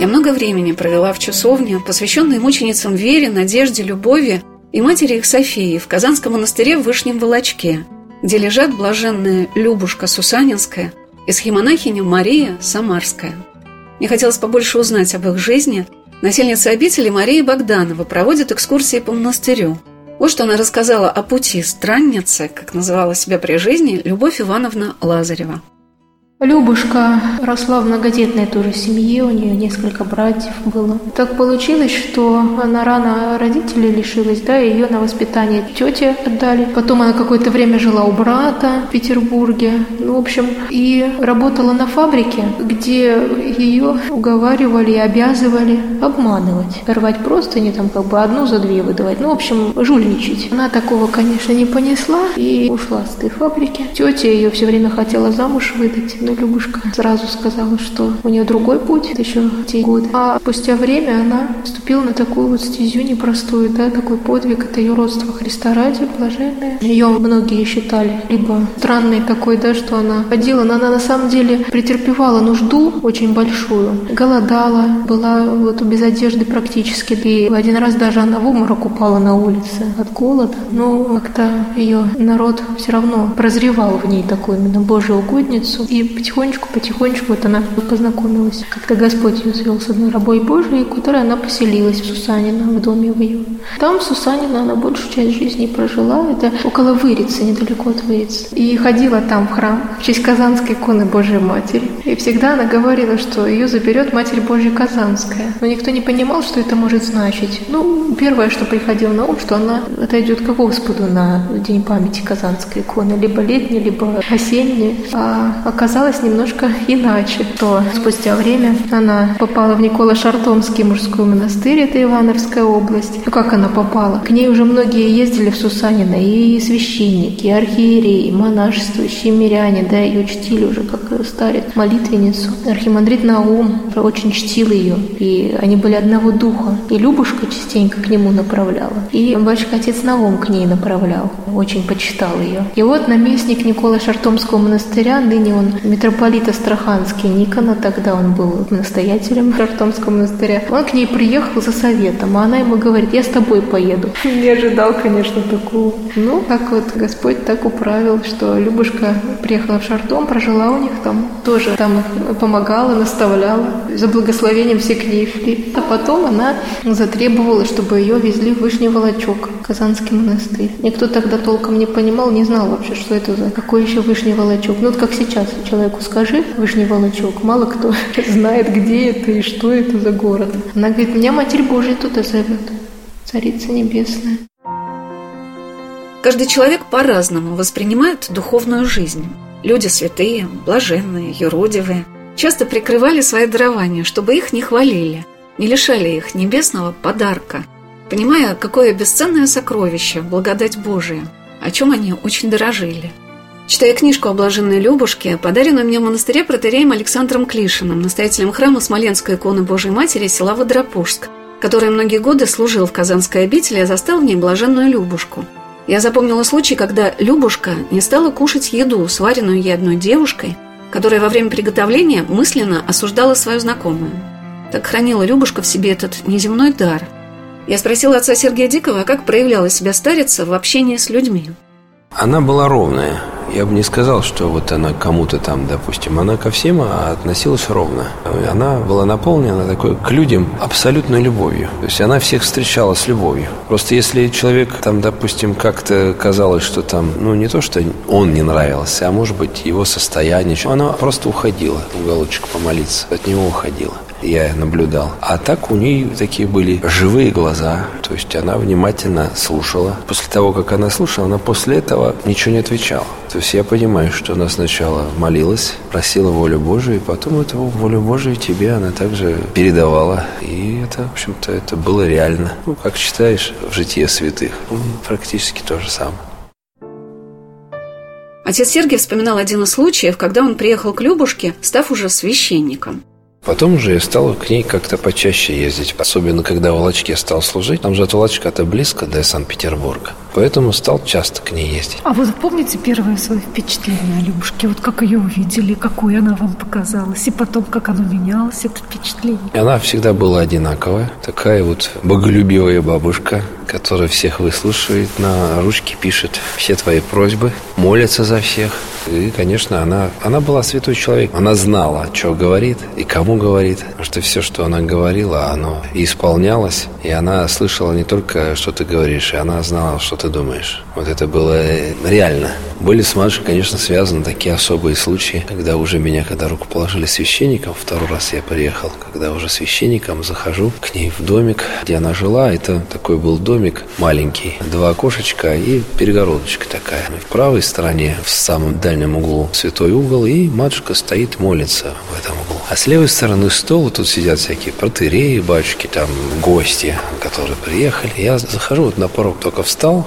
Я 0.01 0.09
много 0.09 0.33
времени 0.33 0.73
провела 0.73 1.13
в 1.13 1.21
часовне, 1.21 1.79
посвященной 1.79 2.41
мученицам 2.41 2.97
вере, 2.97 3.31
надежде, 3.31 3.85
любови 3.85 4.43
и 4.73 4.81
матери 4.81 5.19
их 5.19 5.25
Софии 5.25 5.79
в 5.79 5.87
Казанском 5.87 6.33
монастыре 6.33 6.77
в 6.77 6.83
Вышнем 6.83 7.21
Волочке, 7.21 7.87
где 8.25 8.39
лежат 8.39 8.75
блаженная 8.75 9.47
Любушка 9.55 10.09
Сусанинская 10.09 10.93
и 11.29 11.31
схемонахиня 11.31 12.03
Мария 12.03 12.57
Самарская. 12.61 13.35
Мне 14.01 14.09
хотелось 14.09 14.39
побольше 14.39 14.81
узнать 14.81 15.15
об 15.15 15.29
их 15.29 15.39
жизни. 15.39 15.87
Насельница 16.23 16.71
обители 16.71 17.09
Мария 17.09 17.45
Богданова 17.45 18.03
проводит 18.03 18.51
экскурсии 18.51 18.99
по 18.99 19.13
монастырю– 19.13 19.79
вот 20.19 20.31
что 20.31 20.45
она 20.45 20.57
рассказала 20.57 21.11
о 21.11 21.23
пути 21.23 21.63
странницы, 21.63 22.49
как 22.49 22.75
называла 22.75 23.15
себя 23.15 23.39
при 23.39 23.57
жизни 23.57 24.01
Любовь 24.05 24.41
Ивановна 24.41 24.97
Лазарева. 25.01 25.63
Любушка 26.43 27.21
росла 27.41 27.81
в 27.81 27.87
многодетной 27.87 28.47
тоже 28.47 28.73
семье, 28.73 29.23
у 29.23 29.31
нее 29.31 29.55
несколько 29.57 30.03
братьев 30.03 30.53
было. 30.65 30.99
Так 31.15 31.37
получилось, 31.37 31.93
что 31.93 32.43
она 32.61 32.83
рано 32.83 33.39
родителей 33.39 33.93
лишилась, 33.93 34.41
да, 34.41 34.61
и 34.61 34.73
ее 34.73 34.89
на 34.89 34.99
воспитание 34.99 35.63
тете 35.79 36.17
отдали. 36.27 36.67
Потом 36.75 37.03
она 37.03 37.13
какое-то 37.13 37.53
время 37.53 37.79
жила 37.79 38.03
у 38.03 38.11
брата 38.11 38.83
в 38.89 38.91
Петербурге. 38.91 39.85
Ну, 40.01 40.15
в 40.15 40.19
общем, 40.19 40.49
и 40.69 41.09
работала 41.21 41.73
на 41.75 41.87
фабрике, 41.87 42.43
где 42.59 43.17
ее 43.57 43.99
уговаривали 44.11 44.91
и 44.91 44.99
обязывали 44.99 45.79
обманывать. 46.01 46.83
Рвать 46.89 47.19
просто 47.19 47.61
не 47.61 47.71
там 47.71 47.89
как 47.89 48.07
бы 48.07 48.21
одну 48.21 48.47
за 48.47 48.59
две 48.59 48.83
выдавать. 48.83 49.21
Ну, 49.21 49.29
в 49.29 49.33
общем, 49.33 49.75
жульничать. 49.77 50.49
Она 50.51 50.69
такого, 50.69 51.07
конечно, 51.07 51.53
не 51.53 51.67
понесла 51.67 52.25
и 52.35 52.69
ушла 52.69 53.05
с 53.07 53.17
этой 53.17 53.31
фабрики. 53.31 53.85
Тетя 53.95 54.27
ее 54.27 54.51
все 54.51 54.67
время 54.67 54.91
хотела 54.91 55.31
замуж 55.31 55.75
выдать, 55.79 56.17
но 56.21 56.32
Любушка 56.39 56.81
сразу 56.95 57.27
сказала, 57.27 57.79
что 57.79 58.13
у 58.23 58.29
нее 58.29 58.45
другой 58.45 58.79
путь, 58.79 59.13
еще 59.19 59.49
те 59.67 59.81
годы. 59.81 60.09
А 60.13 60.39
спустя 60.41 60.77
время 60.77 61.21
она 61.21 61.49
вступила 61.65 62.03
на 62.03 62.13
такую 62.13 62.49
вот 62.49 62.61
стезю 62.61 63.03
непростую, 63.03 63.71
да, 63.71 63.91
такой 63.91 64.17
подвиг, 64.17 64.65
это 64.65 64.81
ее 64.81 64.95
родство 64.95 65.33
Христа 65.33 65.75
ради, 65.75 66.09
блаженная. 66.19 66.79
Ее 66.81 67.09
многие 67.09 67.65
считали 67.65 68.21
либо 68.29 68.67
странной 68.77 69.21
такой, 69.21 69.57
да, 69.57 69.75
что 69.75 69.99
она 69.99 70.25
ходила, 70.29 70.65
но 70.65 70.75
она 70.75 70.91
на 70.91 70.99
самом 70.99 71.29
деле 71.29 71.59
претерпевала 71.71 72.41
нужду 72.41 72.93
очень 73.03 73.35
большую, 73.35 73.93
голодала, 74.13 74.85
была 75.07 75.43
вот 75.43 75.83
без 75.83 76.03
одежды 76.03 76.45
практически, 76.45 77.15
и 77.15 77.53
один 77.53 77.77
раз 77.77 77.95
даже 77.95 78.21
она 78.21 78.39
в 78.39 78.47
обморок 78.47 78.85
упала 78.85 79.19
на 79.19 79.37
улице 79.37 79.87
от 79.99 80.13
голода, 80.13 80.55
но 80.71 81.05
как-то 81.05 81.49
ее 81.77 82.05
народ 82.19 82.63
все 82.79 82.93
равно 82.93 83.33
прозревал 83.37 83.99
в 83.99 84.09
ней 84.09 84.23
такую 84.23 84.59
именно 84.59 84.81
Божью 84.81 85.17
угодницу, 85.17 85.85
и 85.85 86.03
потихонечку-потихонечку 86.13 87.27
вот 87.29 87.45
она 87.45 87.63
познакомилась. 87.89 88.65
Как-то 88.71 88.95
Господь 88.95 89.45
ее 89.45 89.55
свел 89.55 89.81
с 89.81 89.89
одной 89.89 90.11
рабой 90.11 90.41
Божией, 90.41 90.85
которой 90.85 91.21
она 91.23 91.37
поселилась 91.37 92.01
в 92.01 92.07
Сусанино, 92.07 92.65
в 92.65 92.81
доме 92.81 93.13
в 93.13 93.21
ее. 93.21 93.45
Там 93.79 93.99
в 93.99 94.03
Сусанино 94.03 94.61
она 94.61 94.75
большую 94.75 95.13
часть 95.13 95.39
жизни 95.39 95.67
прожила. 95.67 96.27
Это 96.31 96.53
около 96.65 96.93
Вырицы, 96.93 97.45
недалеко 97.45 97.91
от 97.91 98.03
Вырицы. 98.05 98.55
И 98.55 98.77
ходила 98.77 99.21
там 99.21 99.47
в 99.49 99.53
храм 99.53 99.83
в 99.99 100.03
честь 100.03 100.23
Казанской 100.23 100.75
иконы 100.75 101.05
Божьей 101.05 101.39
Матери. 101.39 101.91
И 102.05 102.15
всегда 102.17 102.55
она 102.55 102.65
говорила, 102.65 103.19
что 103.19 103.47
ее 103.47 103.69
заберет 103.69 104.13
Матерь 104.13 104.41
Божья 104.41 104.71
Казанская. 104.71 105.53
Но 105.61 105.67
никто 105.67 105.91
не 105.91 106.01
понимал, 106.01 106.43
что 106.43 106.61
это 106.61 106.77
может 106.77 107.05
значить. 107.05 107.63
Ну, 107.69 108.15
первое, 108.15 108.51
что 108.51 108.65
приходило 108.65 109.13
на 109.13 109.27
ум, 109.27 109.39
что 109.39 109.57
она 109.57 109.83
отойдет 110.01 110.41
к 110.41 110.51
Господу 110.51 111.05
на 111.07 111.47
День 111.67 111.83
памяти 111.83 112.23
Казанской 112.23 112.83
иконы. 112.83 113.15
Либо 113.15 113.43
летний, 113.43 113.81
либо 113.81 114.23
осенний. 114.31 115.07
А 115.13 115.63
оказалось, 115.65 116.02
оказалось 116.03 116.23
немножко 116.23 116.69
иначе, 116.89 117.47
то 117.61 117.81
спустя 117.95 118.35
время 118.35 118.77
она 118.91 119.37
попала 119.39 119.75
в 119.75 119.81
Николо-Шартомский 119.81 120.83
мужской 120.83 121.25
монастырь, 121.25 121.81
это 121.81 122.03
Ивановская 122.03 122.65
область. 122.65 123.21
Ну 123.25 123.31
как 123.31 123.53
она 123.53 123.69
попала? 123.69 124.19
К 124.19 124.31
ней 124.31 124.49
уже 124.49 124.65
многие 124.65 125.09
ездили 125.17 125.51
в 125.51 125.57
Сусанино, 125.57 126.17
и 126.17 126.59
священники, 126.59 127.47
и 127.47 127.51
архиереи, 127.51 128.27
и 128.27 128.33
монашествующие 128.33 129.33
миряне, 129.33 129.87
да, 129.89 129.99
ее 129.99 130.27
чтили 130.27 130.65
уже 130.65 130.83
как 130.83 131.25
старец, 131.25 131.65
молитвенницу. 131.77 132.51
Архимандрит 132.69 133.23
Наум 133.23 133.83
очень 133.95 134.33
чтил 134.33 134.73
ее, 134.73 134.97
и 135.21 135.57
они 135.61 135.77
были 135.77 135.95
одного 135.95 136.33
духа. 136.33 136.77
И 136.91 136.99
Любушка 136.99 137.47
частенько 137.47 138.01
к 138.01 138.09
нему 138.09 138.31
направляла, 138.31 138.97
и 139.13 139.37
батюшка 139.37 139.77
отец 139.77 140.03
Наум 140.03 140.39
к 140.39 140.49
ней 140.49 140.67
направлял, 140.67 141.31
очень 141.55 141.87
почитал 141.87 142.41
ее. 142.41 142.65
И 142.75 142.83
вот 142.83 143.07
наместник 143.07 143.65
Никола 143.65 144.01
Шартомского 144.01 144.59
монастыря, 144.59 145.21
ныне 145.21 145.55
он 145.55 145.73
митрополит 145.93 146.49
Астраханский 146.49 147.29
Никона, 147.29 147.75
тогда 147.75 148.15
он 148.15 148.33
был 148.33 148.67
настоятелем 148.71 149.55
Рартомского 149.59 150.11
монастыря, 150.11 150.63
он 150.71 150.85
к 150.85 150.95
ней 150.95 151.07
приехал 151.07 151.61
за 151.61 151.71
советом, 151.71 152.39
а 152.39 152.45
она 152.45 152.57
ему 152.59 152.77
говорит, 152.77 153.13
я 153.13 153.23
с 153.23 153.27
тобой 153.27 153.61
поеду. 153.61 154.09
Не 154.25 154.49
ожидал, 154.49 154.95
конечно, 154.95 155.43
такого. 155.43 155.93
Ну, 156.17 156.41
как 156.49 156.71
вот 156.71 156.85
Господь 156.95 157.45
так 157.45 157.67
управил, 157.67 158.21
что 158.25 158.59
Любушка 158.59 159.15
приехала 159.43 159.79
в 159.79 159.85
Шартом, 159.85 160.27
прожила 160.27 160.71
у 160.71 160.79
них 160.79 160.93
там, 161.05 161.29
тоже 161.45 161.77
там 161.77 162.03
помогала, 162.41 162.95
наставляла, 162.95 163.67
за 163.95 164.09
благословением 164.09 164.79
все 164.79 164.95
к 164.95 165.05
ней 165.05 165.27
шли. 165.27 165.75
А 165.77 165.83
потом 165.83 166.25
она 166.25 166.55
затребовала, 166.85 167.67
чтобы 167.67 168.01
ее 168.01 168.19
везли 168.19 168.55
в 168.55 168.61
Вышний 168.61 168.89
Волочок, 168.89 169.51
Казанский 169.67 170.17
монастырь. 170.17 170.71
Никто 170.83 171.07
тогда 171.07 171.37
толком 171.37 171.79
не 171.79 171.87
понимал, 171.87 172.31
не 172.31 172.45
знал 172.45 172.69
вообще, 172.69 172.95
что 172.95 173.15
это 173.15 173.35
за 173.35 173.51
какой 173.51 173.83
еще 173.83 174.01
Вышний 174.01 174.33
Волочок. 174.33 174.77
Ну, 174.81 174.89
вот 174.89 174.97
как 174.97 175.13
сейчас 175.13 175.49
человек 175.69 175.82
человеку 175.83 176.01
скажи, 176.01 176.45
Вышний 176.57 176.85
Волочок, 176.85 177.43
мало 177.43 177.67
кто 177.67 177.93
знает, 178.29 178.73
где 178.73 179.11
это 179.11 179.33
и 179.33 179.43
что 179.43 179.73
это 179.73 179.99
за 179.99 180.13
город. 180.13 180.55
Она 180.77 180.91
говорит, 180.91 181.15
меня 181.15 181.33
Матерь 181.33 181.63
Божья 181.63 181.97
туда 181.97 182.23
зовет, 182.23 182.61
Царица 183.25 183.73
Небесная. 183.73 184.39
Каждый 186.23 186.47
человек 186.47 186.83
по-разному 186.89 187.57
воспринимает 187.57 188.29
духовную 188.31 188.85
жизнь. 188.87 189.27
Люди 189.65 189.89
святые, 189.89 190.47
блаженные, 190.67 191.33
юродивые 191.33 192.05
часто 192.37 192.65
прикрывали 192.65 193.21
свои 193.21 193.49
дарования, 193.49 194.05
чтобы 194.05 194.37
их 194.37 194.53
не 194.53 194.63
хвалили, 194.63 195.27
не 195.59 195.67
лишали 195.67 196.11
их 196.11 196.37
небесного 196.37 196.95
подарка, 197.03 197.65
понимая, 198.09 198.55
какое 198.55 198.95
бесценное 198.95 199.49
сокровище, 199.49 200.21
благодать 200.21 200.79
Божия, 200.79 201.25
о 201.61 201.73
чем 201.73 201.91
они 201.91 202.15
очень 202.15 202.51
дорожили– 202.51 203.11
Читая 203.73 203.95
книжку 203.95 204.29
о 204.29 204.35
блаженной 204.35 204.81
Любушке, 204.81 205.39
подаренную 205.39 205.87
мне 205.87 205.99
в 205.99 206.03
монастыре 206.03 206.45
протереем 206.45 206.93
Александром 206.93 207.47
Клишиным, 207.47 208.03
настоятелем 208.03 208.53
храма 208.53 208.81
Смоленской 208.81 209.37
иконы 209.37 209.63
Божьей 209.63 209.93
Матери 209.93 210.27
села 210.27 210.53
Водропужск, 210.53 211.31
который 211.59 211.89
многие 211.89 212.19
годы 212.19 212.45
служил 212.45 212.85
в 212.85 212.93
Казанской 212.93 213.45
обители, 213.45 213.81
и 213.81 213.87
застал 213.87 214.21
в 214.21 214.25
ней 214.25 214.37
блаженную 214.37 214.91
Любушку. 214.91 215.47
Я 215.87 216.01
запомнила 216.01 216.43
случай, 216.43 216.75
когда 216.75 217.15
Любушка 217.19 217.71
не 217.91 218.03
стала 218.03 218.31
кушать 218.31 218.75
еду, 218.75 219.09
сваренную 219.09 219.63
ей 219.63 219.73
одной 219.73 219.97
девушкой, 219.97 220.55
которая 220.91 221.23
во 221.23 221.31
время 221.31 221.49
приготовления 221.49 222.27
мысленно 222.29 222.85
осуждала 222.87 223.33
свою 223.33 223.59
знакомую. 223.59 224.11
Так 224.71 224.87
хранила 224.87 225.23
Любушка 225.23 225.63
в 225.63 225.67
себе 225.67 225.93
этот 225.93 226.29
неземной 226.29 226.75
дар. 226.75 227.09
Я 227.67 227.79
спросила 227.79 228.19
отца 228.19 228.35
Сергея 228.35 228.69
Дикова, 228.69 229.05
как 229.05 229.25
проявляла 229.25 229.71
себя 229.71 229.95
старица 229.95 230.45
в 230.45 230.53
общении 230.53 230.99
с 230.99 231.09
людьми. 231.09 231.53
Она 232.15 232.41
была 232.41 232.69
ровная. 232.69 233.21
Я 233.55 233.67
бы 233.67 233.73
не 233.73 233.83
сказал, 233.83 234.23
что 234.23 234.49
вот 234.49 234.71
она 234.73 234.93
кому-то 234.93 235.39
там, 235.39 235.67
допустим, 235.67 236.19
она 236.19 236.37
ко 236.37 236.51
всем 236.51 236.81
а 236.81 237.11
относилась 237.13 237.69
ровно. 237.69 238.07
Она 238.51 238.79
была 238.79 239.05
наполнена 239.05 239.67
такой 239.67 239.97
к 239.97 240.11
людям 240.11 240.49
абсолютной 240.61 241.23
любовью. 241.23 241.69
То 241.81 241.87
есть 241.87 242.01
она 242.01 242.19
всех 242.19 242.43
встречала 242.43 242.95
с 242.95 243.09
любовью. 243.09 243.49
Просто 243.69 243.95
если 243.95 244.29
человек 244.29 244.75
там, 244.83 245.01
допустим, 245.01 245.55
как-то 245.55 246.15
казалось, 246.19 246.63
что 246.63 246.83
там, 246.83 247.13
ну 247.19 247.35
не 247.35 247.49
то, 247.49 247.61
что 247.61 247.83
он 248.09 248.33
не 248.33 248.43
нравился, 248.43 249.09
а 249.09 249.13
может 249.13 249.37
быть 249.37 249.65
его 249.65 249.85
состояние, 249.85 250.57
она 250.65 250.89
просто 250.89 251.29
уходила 251.29 251.81
в 251.95 252.01
уголочек 252.01 252.47
помолиться, 252.49 253.07
от 253.11 253.27
него 253.27 253.47
уходила 253.47 253.95
я 254.23 254.55
наблюдал. 254.55 255.13
А 255.21 255.39
так 255.39 255.71
у 255.71 255.77
нее 255.77 256.09
такие 256.17 256.49
были 256.49 256.81
живые 256.85 257.31
глаза, 257.31 257.87
то 258.03 258.15
есть 258.15 258.35
она 258.37 258.57
внимательно 258.57 259.31
слушала. 259.35 259.97
После 260.07 260.31
того, 260.31 260.53
как 260.53 260.73
она 260.73 260.91
слушала, 260.91 261.27
она 261.27 261.39
после 261.39 261.79
этого 261.79 262.15
ничего 262.25 262.53
не 262.55 262.61
отвечала. 262.61 263.07
То 263.31 263.39
есть 263.39 263.55
я 263.55 263.65
понимаю, 263.65 264.13
что 264.13 264.35
она 264.35 264.49
сначала 264.49 265.07
молилась, 265.17 265.75
просила 265.91 266.31
волю 266.31 266.61
Божию, 266.61 266.97
и 266.97 267.01
потом 267.01 267.41
эту 267.41 267.59
волю 267.59 268.01
Божию 268.01 268.37
тебе 268.37 268.73
она 268.73 268.91
также 268.91 269.39
передавала. 269.55 270.25
И 270.41 270.83
это, 270.85 271.05
в 271.05 271.13
общем-то, 271.13 271.53
это 271.53 271.77
было 271.77 272.07
реально. 272.07 272.53
Ну, 272.67 272.75
как 272.75 272.97
читаешь 272.97 273.55
в 273.69 273.75
житие 273.75 274.09
святых, 274.09 274.53
ну, 274.71 274.79
практически 275.07 275.63
то 275.67 275.79
же 275.81 275.91
самое. 275.91 276.19
Отец 278.45 278.69
Сергий 278.69 278.99
вспоминал 278.99 279.39
один 279.39 279.63
из 279.63 279.71
случаев, 279.71 280.17
когда 280.19 280.43
он 280.43 280.57
приехал 280.57 280.93
к 280.93 281.01
Любушке, 281.01 281.55
став 281.63 281.91
уже 281.91 282.09
священником. 282.09 283.05
Потом 283.45 283.75
уже 283.75 283.95
я 283.95 284.01
стал 284.01 284.35
к 284.35 284.51
ней 284.51 284.63
как-то 284.63 284.97
почаще 284.97 285.61
ездить, 285.61 285.97
особенно 285.99 286.45
когда 286.45 286.73
в 286.73 286.77
Волочке 286.77 287.17
стал 287.17 287.43
служить. 287.43 287.81
Там 287.81 287.93
же 287.95 288.05
от 288.05 288.13
Волочка-то 288.13 288.65
близко 288.65 289.07
до 289.07 289.25
Санкт-Петербурга. 289.25 290.13
Поэтому 290.35 290.73
стал 290.73 291.01
часто 291.05 291.43
к 291.43 291.53
ней 291.53 291.69
ездить. 291.69 291.99
А 292.05 292.13
вы 292.13 292.27
помните 292.33 292.79
первое 292.79 293.17
свое 293.17 293.41
впечатление 293.41 294.19
о 294.19 294.25
Любушке? 294.25 294.69
Вот 294.69 294.81
как 294.81 295.03
ее 295.03 295.19
увидели, 295.19 295.75
какой 295.75 296.19
она 296.19 296.35
вам 296.37 296.55
показалась, 296.55 297.27
и 297.27 297.31
потом 297.31 297.65
как 297.65 297.89
оно 297.89 298.03
менялось, 298.03 298.65
это 298.65 298.79
впечатление? 298.79 299.41
Она 299.53 299.79
всегда 299.79 300.13
была 300.13 300.41
одинаковая. 300.41 301.11
Такая 301.23 301.63
вот 301.63 301.91
боголюбивая 302.03 302.81
бабушка, 302.83 303.43
которая 303.67 304.09
всех 304.09 304.41
выслушивает, 304.41 305.09
на 305.19 305.61
ручке 305.63 305.97
пишет 306.01 306.41
все 306.57 306.75
твои 306.75 307.01
просьбы, 307.01 307.53
молится 307.77 308.25
за 308.25 308.41
всех. 308.41 308.73
И, 309.07 309.33
конечно, 309.35 309.83
она, 309.83 310.11
она 310.23 310.41
была 310.41 310.63
святой 310.63 310.95
человек. 310.95 311.31
Она 311.35 311.55
знала, 311.55 312.09
что 312.13 312.35
говорит 312.35 312.79
и 312.97 313.05
кому 313.05 313.37
говорит. 313.37 313.81
Потому 313.81 314.05
что 314.05 314.21
все, 314.21 314.43
что 314.43 314.65
она 314.65 314.81
говорила, 314.81 315.51
оно 315.51 315.83
исполнялось. 315.95 316.87
И 317.03 317.11
она 317.11 317.49
слышала 317.49 317.93
не 317.93 318.05
только, 318.05 318.55
что 318.55 318.71
ты 318.71 318.85
говоришь, 318.85 319.35
и 319.35 319.37
она 319.37 319.63
знала, 319.63 319.99
что 319.99 320.17
ты 320.23 320.29
думаешь? 320.29 320.85
Вот 320.95 321.09
это 321.09 321.27
было 321.27 321.55
э, 321.55 321.95
реально. 322.05 322.53
Были 322.79 323.03
с 323.03 323.17
матушкой, 323.17 323.47
конечно, 323.47 323.77
связаны 323.77 324.25
такие 324.25 324.55
особые 324.55 324.95
случаи, 324.97 325.45
когда 325.47 325.77
уже 325.77 325.99
меня, 325.99 326.25
когда 326.25 326.49
руку 326.49 326.67
положили 326.69 327.07
священником, 327.07 327.75
второй 327.75 328.09
раз 328.09 328.33
я 328.33 328.43
приехал, 328.43 328.91
когда 329.13 329.33
уже 329.33 329.49
священником 329.49 330.23
захожу 330.23 330.73
к 330.81 330.95
ней 330.95 331.11
в 331.11 331.25
домик, 331.25 331.65
где 331.83 331.97
она 331.97 332.15
жила. 332.15 332.53
Это 332.53 332.81
такой 332.81 333.19
был 333.19 333.37
домик 333.37 333.85
маленький, 333.99 334.55
два 334.71 334.91
окошечка 334.91 335.57
и 335.57 335.81
перегородочка 335.99 336.69
такая. 336.69 337.05
В 337.21 337.27
правой 337.27 337.63
стороне, 337.63 338.17
в 338.25 338.31
самом 338.31 338.79
дальнем 338.79 339.17
углу, 339.17 339.49
святой 339.53 339.91
угол, 339.91 340.27
и 340.27 340.49
матушка 340.49 340.95
стоит, 340.95 341.41
молится 341.41 341.95
в 342.11 342.19
этом 342.19 342.37
углу. 342.41 342.61
А 342.69 342.77
с 342.77 342.87
левой 342.87 343.09
стороны 343.09 343.51
стол, 343.51 343.91
тут 343.91 344.09
сидят 344.09 344.39
всякие 344.39 344.73
протереи, 344.73 345.41
батюшки, 345.41 345.89
там 345.89 346.09
гости, 346.41 346.97
которые 347.21 347.57
приехали. 347.57 348.13
Я 348.17 348.39
захожу 348.39 348.85
вот 348.85 348.99
на 348.99 349.09
порог, 349.09 349.41
только 349.41 349.63
встал, 349.63 350.07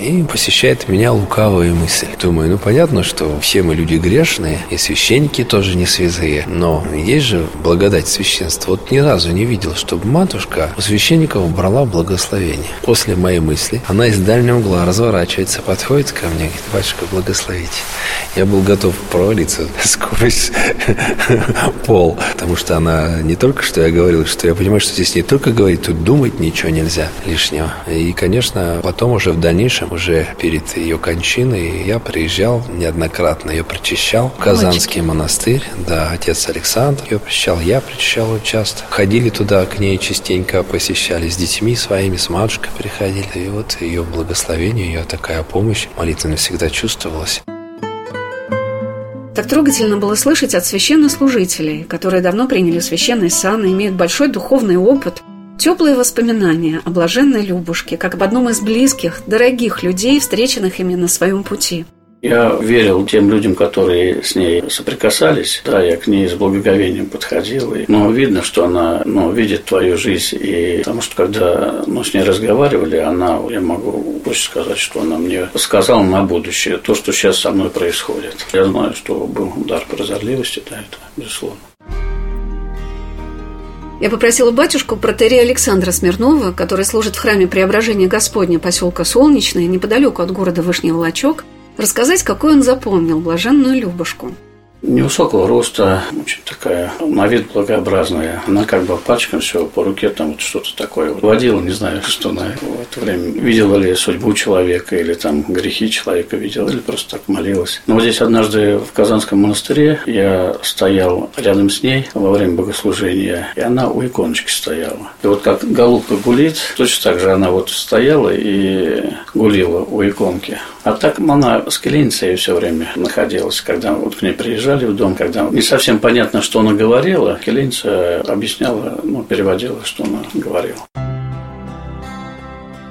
и 0.00 0.22
посещает 0.22 0.88
меня 0.88 1.12
лукавая 1.12 1.72
мысль. 1.72 2.06
Думаю, 2.20 2.50
ну 2.50 2.58
понятно, 2.58 3.02
что 3.02 3.38
все 3.40 3.62
мы 3.62 3.74
люди 3.74 3.96
грешные, 3.96 4.58
и 4.70 4.76
священники 4.76 5.44
тоже 5.44 5.76
не 5.76 5.86
святые, 5.86 6.44
но 6.46 6.84
есть 6.94 7.26
же 7.26 7.46
благодать 7.62 8.08
священства. 8.08 8.72
Вот 8.72 8.90
ни 8.90 8.98
разу 8.98 9.30
не 9.32 9.44
видел, 9.44 9.74
чтобы 9.74 10.06
матушка 10.06 10.70
у 10.76 10.80
священников 10.80 11.50
брала 11.54 11.84
благословение. 11.84 12.70
После 12.82 13.14
моей 13.14 13.40
мысли 13.40 13.82
она 13.86 14.06
из 14.06 14.18
дальнего 14.18 14.58
угла 14.58 14.84
разворачивается, 14.86 15.62
подходит 15.62 16.12
ко 16.12 16.26
мне, 16.26 16.46
говорит, 16.46 16.62
батюшка, 16.72 17.04
благословите. 17.10 17.70
Я 18.36 18.46
был 18.46 18.62
готов 18.62 18.94
провалиться 19.10 19.62
сквозь 19.84 20.50
пол, 21.86 22.18
потому 22.32 22.56
что 22.56 22.76
она 22.76 23.20
не 23.22 23.36
только 23.36 23.62
что 23.62 23.82
я 23.82 23.90
говорил, 23.90 24.24
что 24.26 24.46
я 24.46 24.54
понимаю, 24.54 24.80
что 24.80 24.92
здесь 24.92 25.14
не 25.14 25.22
только 25.22 25.50
говорить, 25.50 25.82
тут 25.82 26.02
думать 26.04 26.40
ничего 26.40 26.70
нельзя 26.70 27.08
лишнего. 27.26 27.72
И, 27.86 28.12
конечно, 28.12 28.80
потом 28.82 29.12
уже 29.12 29.32
в 29.32 29.40
дальнейшем, 29.40 29.89
уже 29.90 30.26
перед 30.38 30.76
ее 30.76 30.98
кончиной, 30.98 31.84
я 31.84 31.98
приезжал 31.98 32.64
неоднократно, 32.72 33.50
ее 33.50 33.64
причащал 33.64 34.28
в 34.28 34.42
Казанский 34.42 35.00
монастырь, 35.00 35.62
да, 35.86 36.10
отец 36.10 36.48
Александр 36.48 37.04
ее 37.10 37.18
причащал, 37.18 37.60
я 37.60 37.80
причащал 37.80 38.34
ее 38.34 38.40
часто. 38.42 38.84
Ходили 38.90 39.30
туда 39.30 39.66
к 39.66 39.78
ней 39.78 39.98
частенько, 39.98 40.62
посещали 40.62 41.28
с 41.28 41.36
детьми 41.36 41.76
своими, 41.76 42.16
с 42.16 42.28
матушкой 42.28 42.70
приходили. 42.76 43.26
И 43.34 43.48
вот 43.48 43.76
ее 43.80 44.02
благословение, 44.02 44.86
ее 44.86 45.04
такая 45.04 45.42
помощь 45.42 45.88
молитвенно 45.96 46.36
всегда 46.36 46.70
чувствовалась. 46.70 47.42
Так 49.34 49.46
трогательно 49.48 49.96
было 49.96 50.16
слышать 50.16 50.54
от 50.54 50.66
священнослужителей, 50.66 51.84
которые 51.84 52.20
давно 52.20 52.48
приняли 52.48 52.80
священный 52.80 53.30
сан 53.30 53.64
и 53.64 53.72
имеют 53.72 53.94
большой 53.94 54.28
духовный 54.28 54.76
опыт, 54.76 55.22
теплые 55.60 55.94
воспоминания 55.94 56.80
о 56.84 56.90
блаженной 56.90 57.44
Любушке, 57.44 57.96
как 57.96 58.14
об 58.14 58.22
одном 58.22 58.48
из 58.48 58.60
близких, 58.60 59.22
дорогих 59.26 59.82
людей, 59.82 60.18
встреченных 60.18 60.80
ими 60.80 60.96
на 60.96 61.06
своем 61.06 61.44
пути– 61.44 61.84
я 62.22 62.58
верил 62.60 63.06
тем 63.06 63.30
людям, 63.30 63.54
которые 63.54 64.22
с 64.22 64.34
ней 64.34 64.62
соприкасались. 64.68 65.62
Да, 65.64 65.82
я 65.82 65.96
к 65.96 66.06
ней 66.06 66.28
с 66.28 66.34
благоговением 66.34 67.06
подходил. 67.06 67.74
И, 67.74 67.86
ну, 67.88 68.12
видно, 68.12 68.42
что 68.42 68.66
она 68.66 69.02
ну, 69.06 69.32
видит 69.32 69.64
твою 69.64 69.96
жизнь. 69.96 70.36
И 70.38 70.78
потому 70.78 71.00
что 71.00 71.16
когда 71.16 71.82
мы 71.86 72.04
с 72.04 72.12
ней 72.12 72.22
разговаривали, 72.22 72.98
она, 72.98 73.40
я 73.48 73.60
могу 73.60 74.20
больше 74.22 74.44
сказать, 74.44 74.78
что 74.78 75.00
она 75.00 75.16
мне 75.16 75.48
сказала 75.54 76.02
на 76.02 76.22
будущее 76.22 76.76
то, 76.76 76.94
что 76.94 77.10
сейчас 77.12 77.38
со 77.38 77.52
мной 77.52 77.70
происходит. 77.70 78.46
Я 78.52 78.66
знаю, 78.66 78.94
что 78.94 79.26
был 79.26 79.52
удар 79.56 79.82
прозорливости, 79.88 80.62
да, 80.68 80.76
это 80.76 80.98
безусловно. 81.16 81.69
Я 84.00 84.08
попросила 84.08 84.50
батюшку 84.50 84.96
протерея 84.96 85.42
Александра 85.42 85.92
Смирнова, 85.92 86.52
который 86.52 86.86
служит 86.86 87.16
в 87.16 87.20
храме 87.20 87.46
Преображения 87.46 88.06
Господня 88.06 88.58
поселка 88.58 89.04
Солнечное, 89.04 89.66
неподалеку 89.66 90.22
от 90.22 90.30
города 90.30 90.62
Вышний 90.62 90.90
Волочок, 90.90 91.44
рассказать, 91.76 92.22
какой 92.22 92.54
он 92.54 92.62
запомнил 92.62 93.20
блаженную 93.20 93.78
Любушку. 93.78 94.32
Невысокого 94.82 95.46
роста, 95.46 96.02
очень 96.22 96.40
такая, 96.44 96.90
на 97.00 97.26
вид 97.26 97.48
благообразная. 97.52 98.42
Она 98.46 98.64
как 98.64 98.84
бы 98.84 98.96
пачком 98.96 99.40
все 99.40 99.66
по 99.66 99.84
руке 99.84 100.08
там 100.08 100.32
вот 100.32 100.40
что-то 100.40 100.74
такое 100.74 101.12
водила, 101.12 101.60
не 101.60 101.70
знаю, 101.70 102.00
что 102.06 102.30
она 102.30 102.52
в 102.60 102.80
это 102.80 103.00
время 103.00 103.30
видела 103.30 103.76
ли 103.76 103.94
судьбу 103.94 104.32
человека 104.32 104.96
или 104.96 105.12
там 105.12 105.42
грехи 105.42 105.90
человека 105.90 106.36
видела, 106.36 106.70
или 106.70 106.78
просто 106.78 107.10
так 107.16 107.28
молилась. 107.28 107.82
Но 107.86 107.94
вот 107.94 108.02
здесь 108.02 108.22
однажды 108.22 108.78
в 108.78 108.92
Казанском 108.92 109.40
монастыре 109.40 110.00
я 110.06 110.56
стоял 110.62 111.30
рядом 111.36 111.68
с 111.68 111.82
ней 111.82 112.08
во 112.14 112.30
время 112.30 112.54
богослужения, 112.54 113.48
и 113.56 113.60
она 113.60 113.90
у 113.90 114.04
иконочки 114.04 114.50
стояла. 114.50 115.10
И 115.22 115.26
вот 115.26 115.42
как 115.42 115.62
голубка 115.62 116.16
гулит, 116.16 116.56
точно 116.76 117.12
так 117.12 117.20
же 117.20 117.32
она 117.32 117.50
вот 117.50 117.68
стояла 117.68 118.30
и 118.34 119.10
гулила 119.34 119.80
у 119.80 120.02
иконки. 120.02 120.58
А 120.82 120.92
так 120.92 121.18
она 121.18 121.62
с 121.68 121.78
клиницей 121.78 122.36
все 122.36 122.54
время 122.54 122.90
находилась, 122.96 123.60
когда 123.60 123.92
вот 123.92 124.16
к 124.16 124.22
ней 124.22 124.32
приезжали 124.70 124.92
в 124.92 124.96
дом, 124.96 125.14
когда 125.14 125.48
не 125.50 125.62
совсем 125.62 125.98
понятно, 125.98 126.42
что 126.42 126.60
она 126.60 126.72
говорила, 126.72 127.38
Келинца 127.44 128.20
объясняла, 128.20 129.00
ну, 129.02 129.22
переводила, 129.22 129.84
что 129.84 130.04
она 130.04 130.22
говорила. 130.34 130.86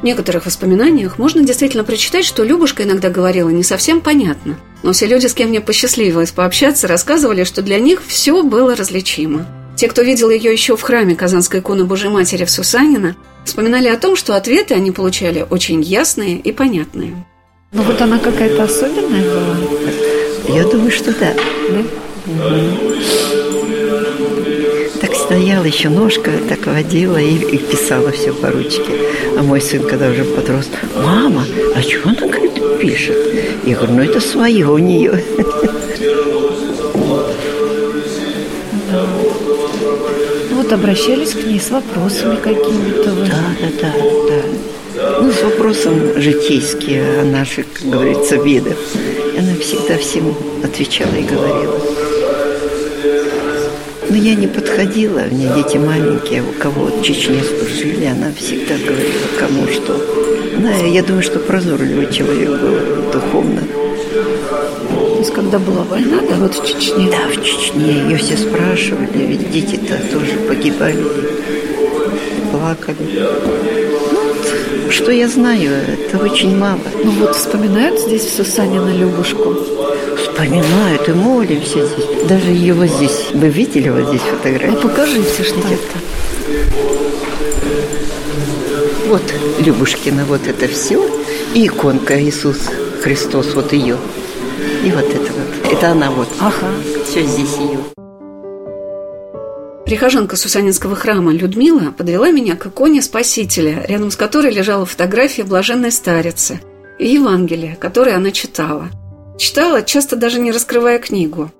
В 0.02 0.04
некоторых 0.04 0.46
воспоминаниях 0.46 1.18
можно 1.18 1.44
действительно 1.44 1.84
прочитать, 1.84 2.24
что 2.24 2.44
Любушка 2.44 2.84
иногда 2.84 3.10
говорила 3.10 3.50
не 3.50 3.64
совсем 3.64 4.00
понятно. 4.00 4.58
Но 4.82 4.94
все 4.94 5.08
люди, 5.08 5.28
с 5.28 5.34
кем 5.34 5.50
мне 5.50 5.60
посчастливилось 5.60 6.32
пообщаться, 6.32 6.88
рассказывали, 6.88 7.44
что 7.44 7.62
для 7.62 7.80
них 7.80 8.02
все 8.06 8.42
было 8.44 8.76
различимо. 8.76 9.46
Те, 9.76 9.90
кто 9.90 10.02
видел 10.02 10.30
ее 10.30 10.52
еще 10.52 10.78
в 10.78 10.82
храме 10.82 11.16
Казанской 11.16 11.60
иконы 11.60 11.84
Божьей 11.84 12.10
Матери 12.10 12.46
в 12.46 12.52
Сусанино, 12.52 13.16
вспоминали 13.44 13.90
о 13.90 13.98
том, 13.98 14.16
что 14.16 14.36
ответы 14.36 14.74
они 14.74 14.92
получали 14.92 15.46
очень 15.50 15.82
ясные 15.82 16.38
и 16.38 16.52
понятные. 16.54 17.14
Ну 17.74 17.84
вот 17.84 18.02
она 18.02 18.20
какая-то 18.20 18.64
особенная 18.64 19.24
была? 19.24 19.99
Я 20.50 20.64
думаю, 20.64 20.90
что 20.90 21.14
да. 21.14 21.34
да? 21.70 21.84
Угу. 22.26 22.90
Так 25.00 25.16
стояла, 25.16 25.66
еще 25.66 25.90
ножка 25.90 26.32
так 26.50 26.66
водила 26.66 27.18
и, 27.18 27.36
и 27.36 27.58
писала 27.60 28.12
все 28.12 28.34
по 28.34 28.50
ручке. 28.50 28.92
А 29.38 29.44
мой 29.44 29.62
сын, 29.62 29.84
когда 29.84 30.10
уже 30.10 30.24
подрос, 30.24 30.68
мама, 30.96 31.46
а 31.76 31.82
что 31.84 32.10
она 32.10 32.28
говорит, 32.28 32.80
пишет? 32.80 33.16
Я 33.64 33.76
говорю, 33.76 33.94
ну 33.94 34.02
это 34.02 34.20
свое 34.20 34.66
у 34.68 34.80
нее. 34.80 35.24
Ну 40.50 40.56
вот 40.56 40.74
обращались 40.74 41.34
к 41.34 41.46
ней 41.46 41.60
с 41.60 41.70
вопросами 41.70 42.38
какими-то. 42.38 43.12
Да, 43.12 43.44
да, 43.62 43.70
да, 43.82 43.94
да. 44.28 45.20
Ну, 45.22 45.32
с 45.32 45.44
вопросом 45.44 46.20
житейские 46.20 47.22
о 47.22 47.24
наших, 47.24 47.66
как 47.72 47.88
говорится, 47.88 48.36
видах. 48.36 48.78
Она 49.40 49.56
всегда 49.56 49.98
всем 49.98 50.36
отвечала 50.66 51.16
и 51.16 51.24
говорила. 51.24 51.80
Но 54.10 54.16
я 54.18 54.36
не 54.36 54.48
подходила, 54.48 55.20
у 55.20 55.34
меня 55.34 55.56
дети 55.56 55.78
маленькие, 55.78 56.44
у 56.44 56.52
кого 56.60 56.88
в 56.88 57.02
Чечне 57.02 57.42
служили, 57.42 58.04
она 58.04 58.34
всегда 58.36 58.76
говорила, 58.76 59.30
кому 59.40 59.66
что. 59.70 59.96
Она, 60.58 60.76
я 60.86 61.02
думаю, 61.04 61.24
что 61.24 61.40
прозорливый 61.40 62.12
человек 62.12 62.50
был 62.50 63.12
духовно. 63.14 63.62
То 63.62 65.20
есть, 65.20 65.32
когда 65.34 65.58
была 65.58 65.84
война, 65.86 66.20
да, 66.30 66.36
вот 66.36 66.56
в 66.56 66.66
Чечне? 66.68 67.10
Да, 67.10 67.30
в 67.30 67.42
Чечне. 67.42 67.94
Ее 68.10 68.18
все 68.18 68.36
спрашивали, 68.36 69.26
ведь 69.26 69.52
дети-то 69.52 69.98
тоже 70.12 70.34
погибали, 70.50 71.06
плакали. 72.52 73.79
Что 74.90 75.12
я 75.12 75.28
знаю, 75.28 75.72
это 75.72 76.18
очень 76.18 76.58
мало. 76.58 76.80
Ну 77.04 77.12
вот 77.12 77.36
вспоминают 77.36 78.00
здесь 78.00 78.24
в 78.24 78.36
Сусанина 78.36 78.90
Любушку? 78.90 79.56
Вспоминают 80.18 81.08
и 81.08 81.12
молимся 81.12 81.86
здесь. 81.86 82.28
Даже 82.28 82.50
ее 82.50 82.74
вот 82.74 82.90
здесь. 82.90 83.28
Вы 83.34 83.50
видели 83.50 83.90
вот 83.90 84.08
здесь 84.10 84.22
фотографию? 84.22 84.72
Ну 84.72 84.80
покажите, 84.80 85.44
что 85.44 85.60
это. 85.60 85.98
Вот 89.08 89.24
Любушкина, 89.60 90.26
вот 90.26 90.48
это 90.48 90.68
все. 90.68 91.04
И 91.54 91.68
иконка 91.68 92.22
Иисус 92.22 92.58
Христос, 93.02 93.54
вот 93.54 93.74
ее. 93.74 93.98
И 94.84 94.92
вот 94.92 95.06
это 95.06 95.32
вот. 95.34 95.72
Это 95.72 95.92
она 95.92 96.10
вот. 96.12 96.30
Ага. 96.40 96.68
Все 97.06 97.24
здесь 97.24 97.56
ее. 97.58 97.99
Прихожанка 99.90 100.36
Сусанинского 100.36 100.96
храма 100.96 101.34
Людмила 101.34 101.92
подвела 101.92 102.30
меня 102.30 102.56
к 102.56 102.68
иконе 102.68 103.02
Спасителя, 103.02 103.84
рядом 103.88 104.12
с 104.12 104.16
которой 104.16 104.54
лежала 104.54 104.86
фотография 104.86 105.44
блаженной 105.44 105.92
старицы 105.92 106.62
и 107.00 107.08
Евангелие, 107.08 107.76
которое 107.76 108.16
она 108.16 108.30
читала. 108.30 108.90
Читала, 109.40 109.82
часто 109.82 110.16
даже 110.16 110.40
не 110.40 110.52
раскрывая 110.52 111.00
книгу. 111.00 111.52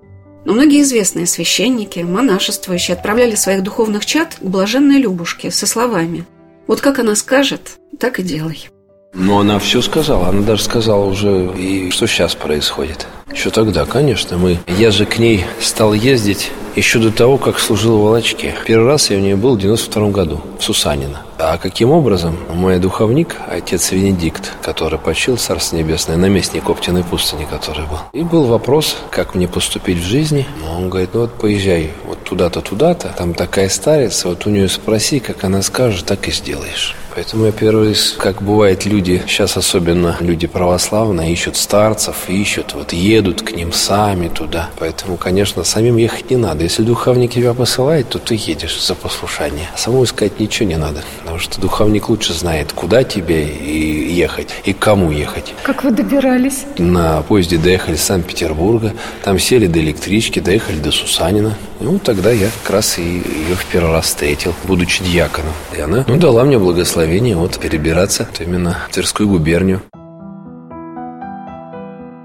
Но 0.44 0.52
многие 0.52 0.82
известные 0.82 1.26
священники, 1.26 1.98
монашествующие 1.98 2.96
отправляли 2.96 3.34
своих 3.34 3.64
духовных 3.64 4.06
чад 4.06 4.36
к 4.40 4.44
блаженной 4.44 4.98
Любушке 4.98 5.50
со 5.50 5.66
словами 5.66 6.24
«Вот 6.68 6.80
как 6.80 7.00
она 7.00 7.16
скажет, 7.16 7.80
так 7.98 8.20
и 8.20 8.22
делай». 8.22 8.68
Но 9.12 9.40
она 9.40 9.58
все 9.58 9.82
сказала. 9.82 10.28
Она 10.28 10.42
даже 10.42 10.62
сказала 10.62 11.04
уже, 11.04 11.50
и 11.58 11.90
что 11.90 12.06
сейчас 12.06 12.36
происходит. 12.36 13.08
Еще 13.32 13.50
тогда, 13.50 13.86
конечно, 13.86 14.38
мы... 14.38 14.60
Я 14.68 14.92
же 14.92 15.04
к 15.04 15.18
ней 15.18 15.46
стал 15.60 15.94
ездить 15.94 16.52
еще 16.76 16.98
до 16.98 17.10
того, 17.10 17.38
как 17.38 17.58
служил 17.58 17.98
в 17.98 18.02
Волочке. 18.02 18.54
Первый 18.66 18.86
раз 18.86 19.10
я 19.10 19.16
у 19.16 19.20
нее 19.20 19.36
был 19.36 19.56
в 19.56 19.58
92 19.58 20.10
году, 20.10 20.40
в 20.58 20.64
Сусанино. 20.64 21.22
А 21.42 21.56
каким 21.56 21.90
образом? 21.90 22.36
Мой 22.52 22.78
духовник, 22.78 23.36
отец 23.48 23.92
Венедикт, 23.92 24.52
который 24.62 24.98
почил 24.98 25.38
Царство 25.38 25.76
Небесное, 25.76 26.18
наместник 26.18 26.68
Оптиной 26.68 27.02
пустыни, 27.02 27.46
который 27.50 27.86
был. 27.86 27.96
И 28.12 28.22
был 28.22 28.44
вопрос, 28.44 28.98
как 29.10 29.34
мне 29.34 29.48
поступить 29.48 29.96
в 29.96 30.04
жизни. 30.04 30.46
Он 30.76 30.90
говорит, 30.90 31.14
ну 31.14 31.20
вот 31.20 31.32
поезжай 31.32 31.92
вот 32.04 32.22
туда-то, 32.24 32.60
туда-то, 32.60 33.14
там 33.16 33.32
такая 33.32 33.70
старица, 33.70 34.28
вот 34.28 34.46
у 34.46 34.50
нее 34.50 34.68
спроси, 34.68 35.18
как 35.18 35.42
она 35.42 35.62
скажет, 35.62 36.04
так 36.04 36.28
и 36.28 36.30
сделаешь. 36.30 36.94
Поэтому 37.14 37.46
я 37.46 37.52
первый 37.52 37.88
раз, 37.88 38.14
как 38.16 38.40
бывает, 38.40 38.86
люди, 38.86 39.22
сейчас 39.26 39.56
особенно 39.56 40.16
люди 40.20 40.46
православные, 40.46 41.32
ищут 41.32 41.56
старцев, 41.56 42.28
ищут, 42.28 42.74
вот 42.74 42.92
едут 42.92 43.42
к 43.42 43.52
ним 43.52 43.72
сами 43.72 44.28
туда. 44.28 44.70
Поэтому, 44.78 45.16
конечно, 45.16 45.64
самим 45.64 45.96
ехать 45.96 46.30
не 46.30 46.36
надо. 46.36 46.62
Если 46.62 46.84
духовник 46.84 47.32
тебя 47.32 47.52
посылает, 47.52 48.08
то 48.10 48.18
ты 48.18 48.36
едешь 48.36 48.80
за 48.80 48.94
послушание. 48.94 49.68
А 49.74 49.76
самому 49.78 50.04
искать 50.04 50.38
ничего 50.38 50.68
не 50.68 50.76
надо, 50.76 51.02
потому 51.30 51.38
что 51.38 51.60
духовник 51.60 52.08
лучше 52.08 52.34
знает, 52.34 52.72
куда 52.72 53.04
тебе 53.04 53.46
и 53.46 54.12
ехать, 54.12 54.48
и 54.64 54.72
к 54.72 54.80
кому 54.80 55.12
ехать. 55.12 55.54
Как 55.62 55.84
вы 55.84 55.92
добирались? 55.92 56.64
На 56.76 57.22
поезде 57.22 57.56
доехали 57.56 57.94
из 57.94 58.02
Санкт-Петербурга, 58.02 58.94
там 59.22 59.38
сели 59.38 59.68
до 59.68 59.78
электрички, 59.78 60.40
доехали 60.40 60.80
до 60.80 60.90
Сусанина. 60.90 61.56
Ну, 61.78 62.00
тогда 62.00 62.32
я 62.32 62.48
как 62.62 62.72
раз 62.72 62.98
и 62.98 63.02
ее 63.02 63.54
в 63.54 63.64
первый 63.66 63.92
раз 63.92 64.06
встретил, 64.06 64.54
будучи 64.64 65.04
дьяконом. 65.04 65.52
И 65.76 65.80
она 65.80 66.04
ну, 66.08 66.16
дала 66.16 66.42
мне 66.42 66.58
благословение 66.58 67.36
вот 67.36 67.60
перебираться 67.60 68.26
вот 68.28 68.40
именно 68.40 68.78
в 68.88 68.92
Тверскую 68.92 69.28
губернию. 69.28 69.82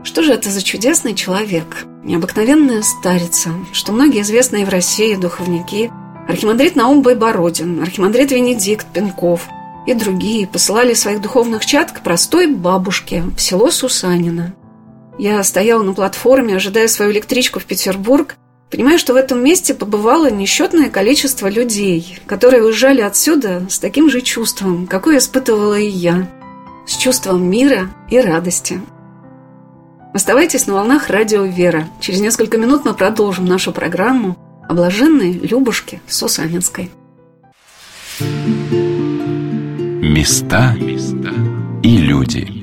Что 0.04 0.24
же 0.24 0.34
это 0.34 0.50
за 0.50 0.63
чудесный 0.63 1.13
человек? 1.13 1.86
Необыкновенная 2.04 2.82
старица, 2.82 3.52
что 3.72 3.91
многие 3.91 4.22
известные 4.22 4.65
в 4.65 4.70
России 4.70 5.13
духовники, 5.15 5.91
архимандрит 6.28 6.76
Наум 6.76 7.02
Байбородин, 7.02 7.82
архимандрит 7.82 8.32
Венедикт 8.32 8.88
Пенков 8.88 9.48
и 9.86 9.94
другие 9.94 10.48
посылали 10.48 10.94
своих 10.94 11.22
духовных 11.22 11.66
чад 11.66 11.92
к 11.92 12.02
простой 12.02 12.48
бабушке 12.48 13.24
в 13.36 13.40
село 13.40 13.70
Сусанино. 13.70 14.56
Я 15.18 15.42
стояла 15.44 15.84
на 15.84 15.94
платформе, 15.94 16.56
ожидая 16.56 16.88
свою 16.88 17.12
электричку 17.12 17.60
в 17.60 17.66
Петербург, 17.66 18.36
Понимаю, 18.72 18.98
что 18.98 19.14
в 19.14 19.16
этом 19.16 19.44
месте 19.44 19.74
побывало 19.74 20.30
несчетное 20.30 20.90
количество 20.90 21.48
людей, 21.48 22.20
которые 22.26 22.64
уезжали 22.64 23.00
отсюда 23.02 23.64
с 23.70 23.78
таким 23.78 24.10
же 24.10 24.22
чувством, 24.22 24.88
какое 24.88 25.20
испытывала 25.20 25.80
и 25.80 25.88
я, 25.88 26.28
с 26.88 26.98
чувством 26.98 27.48
мира 27.48 27.90
и 28.10 28.20
радости. 28.20 28.82
Оставайтесь 30.14 30.66
на 30.66 30.74
волнах 30.74 31.10
радио 31.10 31.44
«Вера». 31.44 31.88
Через 32.02 32.22
несколько 32.22 32.58
минут 32.58 32.86
мы 32.86 32.94
продолжим 32.96 33.46
нашу 33.46 33.72
программу 33.72 34.36
о 34.67 34.73
блаженной 34.73 35.34
Любушке 35.34 36.01
Сусанинской. 36.08 36.91
Места 40.01 40.75
и 41.84 41.97
люди– 41.97 42.51